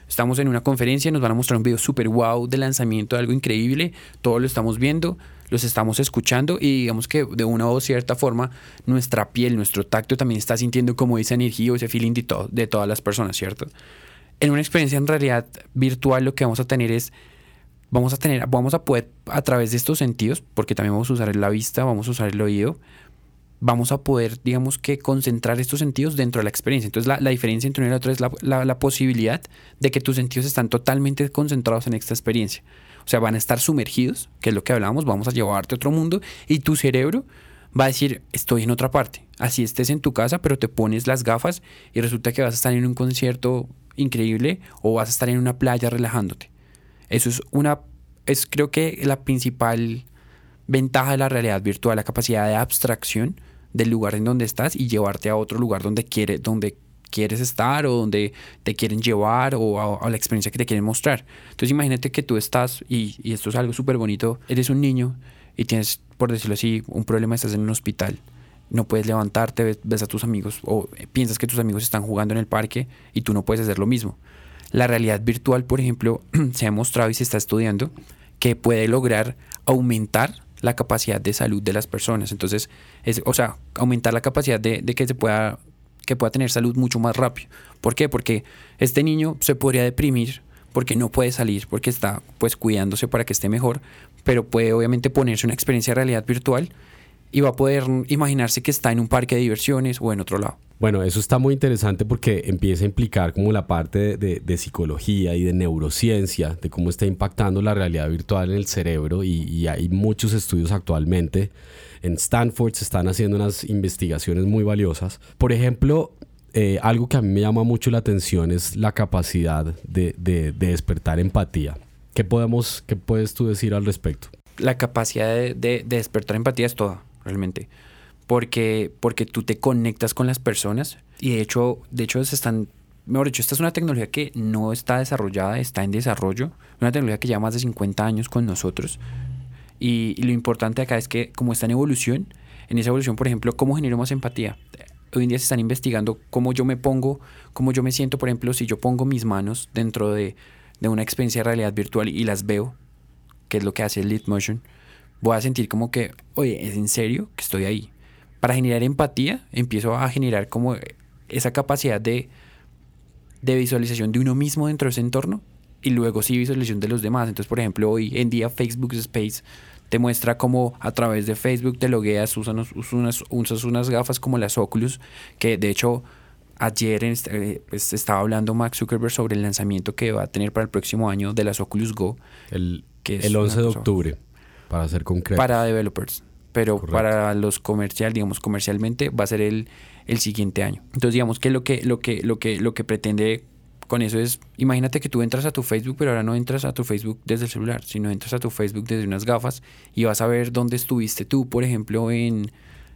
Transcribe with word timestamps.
Estamos 0.07 0.39
en 0.39 0.47
una 0.47 0.61
conferencia, 0.61 1.11
nos 1.11 1.21
van 1.21 1.31
a 1.31 1.35
mostrar 1.35 1.57
un 1.57 1.63
video 1.63 1.77
súper 1.77 2.09
wow 2.09 2.47
de 2.47 2.57
lanzamiento 2.57 3.15
de 3.15 3.21
algo 3.21 3.33
increíble, 3.33 3.93
todo 4.21 4.39
lo 4.39 4.45
estamos 4.45 4.77
viendo, 4.77 5.17
los 5.49 5.63
estamos 5.63 5.99
escuchando 5.99 6.57
y 6.59 6.81
digamos 6.81 7.07
que 7.07 7.25
de 7.25 7.43
una 7.43 7.67
o 7.67 7.79
cierta 7.79 8.15
forma 8.15 8.51
nuestra 8.85 9.29
piel, 9.29 9.55
nuestro 9.55 9.85
tacto 9.85 10.17
también 10.17 10.37
está 10.37 10.57
sintiendo 10.57 10.95
como 10.95 11.17
esa 11.17 11.33
energía 11.33 11.71
o 11.71 11.75
ese 11.75 11.87
feeling 11.87 12.13
de, 12.13 12.23
todo, 12.23 12.47
de 12.51 12.67
todas 12.67 12.87
las 12.87 13.01
personas, 13.01 13.35
¿cierto? 13.35 13.67
En 14.39 14.51
una 14.51 14.61
experiencia 14.61 14.97
en 14.97 15.07
realidad 15.07 15.45
virtual 15.73 16.23
lo 16.23 16.35
que 16.35 16.45
vamos 16.45 16.59
a 16.59 16.65
tener 16.65 16.91
es 16.91 17.11
vamos 17.89 18.13
a 18.13 18.17
tener, 18.17 18.45
vamos 18.47 18.73
a 18.73 18.83
poder 18.83 19.09
a 19.27 19.41
través 19.41 19.71
de 19.71 19.77
estos 19.77 19.99
sentidos, 19.99 20.43
porque 20.53 20.75
también 20.75 20.93
vamos 20.93 21.09
a 21.09 21.13
usar 21.13 21.35
la 21.35 21.49
vista, 21.49 21.83
vamos 21.83 22.07
a 22.07 22.11
usar 22.11 22.29
el 22.29 22.41
oído, 22.41 22.77
vamos 23.59 23.91
a 23.91 24.03
poder, 24.03 24.41
digamos 24.43 24.77
que, 24.77 24.99
concentrar 24.99 25.59
estos 25.59 25.79
sentidos 25.79 26.15
dentro 26.15 26.39
de 26.39 26.43
la 26.43 26.49
experiencia. 26.49 26.87
Entonces, 26.87 27.07
la, 27.07 27.29
diferencia 27.29 27.67
entre 27.67 27.83
uno 27.83 27.89
y 27.89 27.91
el 27.91 27.97
otro 27.97 28.11
es 28.11 28.19
la, 28.19 28.79
posibilidad 28.79 29.41
de 29.79 29.91
que 29.91 30.01
tus 30.01 30.17
sentidos 30.17 30.45
están 30.45 30.69
totalmente 30.69 31.29
concentrados 31.29 31.87
en 31.87 31.93
esta 31.93 32.13
experiencia. 32.13 32.63
O 33.05 33.07
sea, 33.07 33.19
van 33.19 33.35
a 33.35 33.37
estar 33.37 33.59
sumergidos, 33.59 34.29
que 34.41 34.49
es 34.49 34.55
lo 34.55 34.63
que 34.63 34.73
hablábamos, 34.73 35.05
vamos 35.05 35.27
a 35.27 35.31
llevarte 35.31 35.75
a 35.75 35.77
otro 35.77 35.91
mundo 35.91 36.21
y 36.47 36.59
tu 36.59 36.75
cerebro 36.75 37.25
va 37.79 37.85
a 37.85 37.87
decir, 37.87 38.23
estoy 38.31 38.63
en 38.63 38.71
otra 38.71 38.91
parte. 38.91 39.25
Así 39.37 39.63
estés 39.63 39.89
en 39.89 39.99
tu 39.99 40.13
casa, 40.13 40.41
pero 40.41 40.57
te 40.57 40.67
pones 40.67 41.07
las 41.07 41.23
gafas 41.23 41.61
y 41.93 42.01
resulta 42.01 42.31
que 42.31 42.41
vas 42.41 42.53
a 42.53 42.55
estar 42.55 42.73
en 42.73 42.85
un 42.85 42.93
concierto 42.93 43.67
increíble 43.95 44.59
o 44.81 44.93
vas 44.93 45.09
a 45.09 45.11
estar 45.11 45.29
en 45.29 45.37
una 45.37 45.59
playa 45.59 45.89
relajándote. 45.89 46.51
Eso 47.09 47.29
es 47.29 47.41
una, 47.51 47.81
es 48.25 48.45
creo 48.45 48.71
que 48.71 48.99
la 49.03 49.23
principal 49.23 50.05
ventaja 50.67 51.11
de 51.11 51.17
la 51.17 51.29
realidad 51.29 51.61
virtual, 51.61 51.95
la 51.95 52.03
capacidad 52.03 52.47
de 52.47 52.55
abstracción 52.55 53.39
del 53.75 53.89
lugar 53.89 54.15
en 54.15 54.23
donde 54.23 54.45
estás 54.45 54.75
y 54.75 54.87
llevarte 54.87 55.29
a 55.29 55.35
otro 55.35 55.59
lugar 55.59 55.83
donde, 55.83 56.05
quiere, 56.05 56.37
donde 56.39 56.77
quieres 57.11 57.41
estar 57.41 57.85
o 57.85 57.93
donde 57.93 58.33
te 58.63 58.75
quieren 58.75 59.01
llevar 59.01 59.55
o 59.55 60.01
a, 60.01 60.09
la 60.09 60.15
experiencia 60.15 60.51
que 60.51 60.57
te 60.57 60.65
quieren 60.65 60.83
mostrar. 60.83 61.25
Entonces 61.51 61.71
imagínate 61.71 62.11
que 62.11 62.23
tú 62.23 62.37
estás, 62.37 62.83
y, 62.87 63.15
y 63.21 63.33
esto 63.33 63.49
es 63.49 63.55
algo 63.55 63.73
súper 63.73 63.97
bonito, 63.97 64.39
eres 64.47 64.69
un 64.69 64.81
niño 64.81 65.15
y 65.57 65.65
tienes, 65.65 66.01
por 66.17 66.31
decirlo 66.31 66.53
así, 66.53 66.83
un 66.87 67.03
problema, 67.03 67.35
estás 67.35 67.53
en 67.53 67.61
un 67.61 67.69
hospital. 67.69 68.17
No 68.69 68.87
puedes 68.87 69.05
levantarte, 69.05 69.63
ves, 69.63 69.79
ves 69.83 70.01
a 70.01 70.07
tus 70.07 70.23
amigos 70.23 70.59
o 70.63 70.89
piensas 71.11 71.37
que 71.37 71.47
tus 71.47 71.59
amigos 71.59 71.83
están 71.83 72.01
jugando 72.01 72.33
en 72.33 72.39
el 72.39 72.47
parque 72.47 72.87
y 73.13 73.21
tú 73.21 73.33
no 73.33 73.43
puedes 73.43 73.61
hacer 73.61 73.77
lo 73.77 73.85
mismo 73.85 74.17
la 74.71 74.87
realidad 74.87 75.21
virtual, 75.23 75.63
por 75.63 75.79
ejemplo, 75.79 76.21
se 76.53 76.67
ha 76.67 76.71
mostrado 76.71 77.09
y 77.09 77.13
se 77.13 77.23
está 77.23 77.37
estudiando 77.37 77.91
que 78.39 78.55
puede 78.55 78.87
lograr 78.87 79.37
aumentar 79.65 80.44
la 80.65 80.75
capacidad 80.75 81.21
de 81.21 81.31
salud 81.31 81.61
de 81.61 81.73
las 81.73 81.87
personas. 81.87 82.31
Entonces, 82.31 82.69
es, 83.03 83.21
o 83.25 83.33
sea, 83.33 83.57
aumentar 83.75 84.13
la 84.13 84.21
capacidad 84.21 84.59
de, 84.59 84.81
de 84.81 84.95
que 84.95 85.07
se 85.07 85.15
pueda 85.15 85.59
que 86.05 86.15
pueda 86.15 86.29
tener 86.29 86.51
salud 86.51 86.75
mucho 86.75 86.99
más 86.99 87.15
rápido. 87.15 87.49
¿Por 87.81 87.95
qué? 87.95 88.09
Porque 88.09 88.43
este 88.77 89.01
niño 89.01 89.37
se 89.39 89.55
podría 89.55 89.83
deprimir 89.83 90.43
porque 90.71 90.95
no 90.95 91.09
puede 91.09 91.31
salir, 91.31 91.67
porque 91.67 91.89
está 91.89 92.21
pues 92.37 92.55
cuidándose 92.55 93.07
para 93.07 93.23
que 93.23 93.33
esté 93.33 93.49
mejor, 93.49 93.81
pero 94.23 94.45
puede 94.45 94.73
obviamente 94.73 95.09
ponerse 95.09 95.47
una 95.47 95.53
experiencia 95.53 95.91
de 95.91 95.95
realidad 95.95 96.25
virtual 96.25 96.69
y 97.35 97.41
va 97.41 97.49
a 97.49 97.55
poder 97.57 97.83
imaginarse 98.07 98.63
que 98.63 98.71
está 98.71 98.93
en 98.93 98.99
un 99.01 99.09
parque 99.09 99.35
de 99.35 99.41
diversiones 99.41 99.97
o 99.99 100.13
en 100.13 100.21
otro 100.21 100.37
lado. 100.37 100.57
Bueno, 100.79 101.03
eso 101.03 101.19
está 101.19 101.37
muy 101.37 101.53
interesante 101.53 102.05
porque 102.05 102.43
empieza 102.45 102.83
a 102.83 102.87
implicar 102.87 103.33
como 103.33 103.51
la 103.51 103.67
parte 103.67 104.15
de, 104.15 104.57
psicología 104.57 105.35
y 105.35 105.43
de 105.43 105.51
neurociencia, 105.51 106.57
de 106.61 106.69
cómo 106.69 106.89
está 106.89 107.05
impactando 107.05 107.61
la 107.61 107.73
realidad 107.73 108.09
virtual 108.09 108.51
en 108.51 108.55
el 108.55 108.67
cerebro 108.67 109.25
y, 109.25 109.43
y, 109.43 109.67
hay 109.67 109.89
muchos 109.89 110.31
estudios 110.31 110.71
actualmente. 110.71 111.51
En 112.01 112.13
Stanford 112.13 112.73
se 112.73 112.85
están 112.85 113.09
haciendo 113.09 113.35
unas 113.35 113.65
investigaciones 113.65 114.45
muy 114.45 114.63
valiosas. 114.63 115.19
Por 115.37 115.51
ejemplo, 115.51 116.13
eh, 116.57 116.79
algo 116.81 117.09
que 117.09 117.17
a 117.17 117.21
mí 117.21 117.27
me 117.27 117.41
llama 117.41 117.63
mucho 117.63 117.91
la 117.91 117.97
atención 117.97 118.49
es 118.49 118.77
la 118.77 118.93
capacidad 118.93 119.65
de, 119.83 120.53
despertar 120.57 121.19
empatía. 121.19 121.77
¿Qué, 122.13 122.23
podemos, 122.23 122.81
¿Qué 122.87 122.95
puedes 122.95 123.33
tú 123.33 123.45
decir 123.45 123.73
al 123.73 123.85
respecto? 123.85 124.29
La 124.57 124.77
capacidad 124.77 125.35
de, 125.35 125.83
despertar 125.85 126.37
empatía 126.37 126.65
es 126.65 126.75
toda, 126.75 127.03
realmente. 127.25 127.67
Porque, 128.27 128.91
porque 129.01 129.25
tú 129.25 129.43
te 129.43 129.59
conectas 129.59 130.13
con 130.13 130.25
las 130.25 130.39
personas 130.39 130.97
y 131.19 131.31
de 131.31 131.41
hecho, 131.41 131.79
de 131.91 132.05
hecho 132.05 132.23
se 132.23 132.35
están 132.35 132.69
mejor 133.05 133.27
dicho, 133.27 133.41
esta 133.41 133.53
es 133.53 133.59
una 133.59 133.71
tecnología 133.71 134.09
que 134.09 134.31
no 134.33 134.71
está 134.71 134.97
desarrollada, 134.97 135.59
está 135.59 135.83
en 135.83 135.91
desarrollo, 135.91 136.51
una 136.81 136.91
tecnología 136.91 137.19
que 137.19 137.27
lleva 137.27 137.39
más 137.39 137.53
de 137.53 137.59
50 137.59 138.03
años 138.03 138.29
con 138.29 138.47
nosotros. 138.47 138.99
Y, 139.79 140.15
y, 140.17 140.23
lo 140.23 140.31
importante 140.31 140.81
acá 140.81 140.97
es 140.97 141.07
que 141.07 141.31
como 141.33 141.53
está 141.53 141.67
en 141.67 141.73
evolución, 141.73 142.33
en 142.67 142.79
esa 142.79 142.89
evolución, 142.89 143.15
por 143.15 143.27
ejemplo, 143.27 143.55
¿cómo 143.55 143.75
generamos 143.75 144.09
empatía? 144.09 144.57
hoy 145.17 145.23
en 145.23 145.29
día 145.29 145.39
se 145.39 145.43
están 145.43 145.59
investigando 145.59 146.19
cómo 146.29 146.53
yo 146.53 146.65
me 146.65 146.77
pongo, 146.77 147.19
cómo 147.53 147.71
yo 147.71 147.83
me 147.83 147.91
siento, 147.91 148.17
por 148.17 148.29
ejemplo, 148.29 148.53
si 148.53 148.65
yo 148.65 148.79
pongo 148.79 149.05
mis 149.05 149.25
manos 149.25 149.69
dentro 149.73 150.11
de, 150.11 150.35
una 150.81 151.01
experiencia 151.01 151.39
de 151.39 151.45
realidad 151.45 151.73
virtual 151.73 152.09
y 152.09 152.23
las 152.25 152.45
veo, 152.45 152.75
que 153.47 153.57
es 153.57 153.63
lo 153.63 153.73
que 153.73 153.83
hace 153.83 154.01
el 154.01 154.09
Lead 154.09 154.23
Motion, 154.27 154.61
voy 155.21 155.37
a 155.37 155.41
sentir 155.41 155.67
como 155.67 155.91
que, 155.91 156.11
oye, 156.33 156.67
¿es 156.67 156.75
en 156.75 156.87
serio 156.87 157.29
que 157.35 157.43
estoy 157.43 157.65
ahí? 157.65 157.89
Para 158.39 158.55
generar 158.55 158.83
empatía, 158.83 159.47
empiezo 159.51 159.95
a 159.95 160.09
generar 160.09 160.49
como 160.49 160.75
esa 161.29 161.51
capacidad 161.51 161.99
de, 161.99 162.29
de 163.41 163.55
visualización 163.55 164.11
de 164.11 164.19
uno 164.19 164.35
mismo 164.35 164.67
dentro 164.67 164.87
de 164.87 164.91
ese 164.91 165.01
entorno 165.01 165.41
y 165.81 165.91
luego 165.91 166.21
sí 166.21 166.37
visualización 166.37 166.79
de 166.79 166.87
los 166.87 167.01
demás. 167.01 167.27
Entonces, 167.27 167.47
por 167.47 167.59
ejemplo, 167.59 167.89
hoy 167.89 168.11
en 168.15 168.29
día 168.29 168.49
Facebook 168.49 168.93
Space 168.93 169.43
te 169.89 169.99
muestra 169.99 170.37
cómo 170.37 170.73
a 170.79 170.91
través 170.91 171.25
de 171.25 171.35
Facebook 171.35 171.77
te 171.77 171.89
logueas, 171.89 172.35
usas 172.37 172.55
unas, 172.91 173.23
usas 173.29 173.63
unas 173.63 173.89
gafas 173.89 174.19
como 174.19 174.37
las 174.37 174.57
Oculus, 174.57 174.99
que 175.39 175.57
de 175.57 175.69
hecho 175.69 176.03
ayer 176.57 177.03
eh, 177.03 177.61
pues, 177.69 177.93
estaba 177.93 178.19
hablando 178.19 178.53
Max 178.53 178.79
Zuckerberg 178.79 179.11
sobre 179.11 179.35
el 179.35 179.41
lanzamiento 179.41 179.95
que 179.95 180.11
va 180.11 180.23
a 180.23 180.27
tener 180.27 180.51
para 180.51 180.63
el 180.63 180.69
próximo 180.69 181.09
año 181.09 181.33
de 181.33 181.43
las 181.43 181.59
Oculus 181.59 181.93
Go. 181.93 182.17
El, 182.49 182.83
que 183.03 183.17
el 183.17 183.35
11 183.35 183.61
de 183.61 183.67
octubre, 183.67 184.17
para 184.67 184.87
ser 184.87 185.03
concreto. 185.03 185.37
Para 185.37 185.63
developers, 185.63 186.23
pero 186.51 186.79
para 186.79 187.33
los 187.33 187.59
comercial, 187.59 188.13
digamos 188.13 188.39
comercialmente, 188.39 189.09
va 189.09 189.25
a 189.25 189.27
ser 189.27 189.41
el, 189.41 189.69
el 190.05 190.19
siguiente 190.19 190.63
año. 190.63 190.81
Entonces 190.93 191.13
digamos 191.13 191.39
que 191.39 191.49
lo 191.49 191.63
que, 191.63 191.81
lo 191.83 191.99
que, 191.99 192.21
lo 192.23 192.39
que, 192.39 192.59
lo 192.59 192.73
que 192.73 192.83
pretende 192.83 193.43
con 193.87 194.01
eso 194.01 194.19
es, 194.19 194.39
imagínate 194.57 194.99
que 194.99 195.09
tú 195.09 195.21
entras 195.21 195.45
a 195.45 195.51
tu 195.51 195.63
Facebook, 195.63 195.95
pero 195.97 196.11
ahora 196.11 196.23
no 196.23 196.35
entras 196.35 196.65
a 196.65 196.73
tu 196.73 196.83
Facebook 196.83 197.19
desde 197.25 197.45
el 197.45 197.51
celular, 197.51 197.83
sino 197.83 198.09
entras 198.09 198.33
a 198.33 198.39
tu 198.39 198.49
Facebook 198.49 198.85
desde 198.85 199.05
unas 199.05 199.25
gafas 199.25 199.61
y 199.93 200.05
vas 200.05 200.21
a 200.21 200.27
ver 200.27 200.51
dónde 200.51 200.75
estuviste 200.75 201.25
tú, 201.25 201.47
por 201.47 201.63
ejemplo, 201.63 202.09
en, 202.09 202.51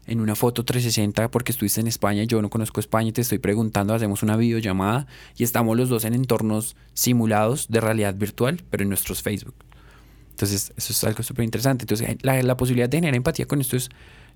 en 0.08 0.20
una 0.20 0.36
foto 0.36 0.66
360 0.66 1.30
porque 1.30 1.52
estuviste 1.52 1.82
en 1.82 1.88
España, 1.88 2.24
yo 2.24 2.42
no 2.42 2.50
conozco 2.50 2.80
España 2.80 3.10
y 3.10 3.12
te 3.12 3.22
estoy 3.22 3.38
preguntando, 3.38 3.94
hacemos 3.94 4.24
una 4.24 4.36
videollamada 4.36 5.06
y 5.38 5.44
estamos 5.44 5.78
los 5.78 5.90
dos 5.90 6.06
en 6.06 6.16
entornos 6.16 6.76
simulados 6.94 7.68
de 7.70 7.82
realidad 7.82 8.16
virtual, 8.16 8.64
pero 8.70 8.84
en 8.84 8.90
nuestros 8.90 9.22
Facebook. 9.22 9.56
Entonces, 10.40 10.72
eso 10.78 10.94
es 10.94 11.04
algo 11.04 11.22
súper 11.22 11.44
interesante. 11.44 11.84
Entonces, 11.84 12.16
la, 12.22 12.42
la 12.42 12.56
posibilidad 12.56 12.88
de 12.88 12.96
generar 12.96 13.16
empatía 13.16 13.46
con 13.46 13.60
esto 13.60 13.76
es 13.76 13.90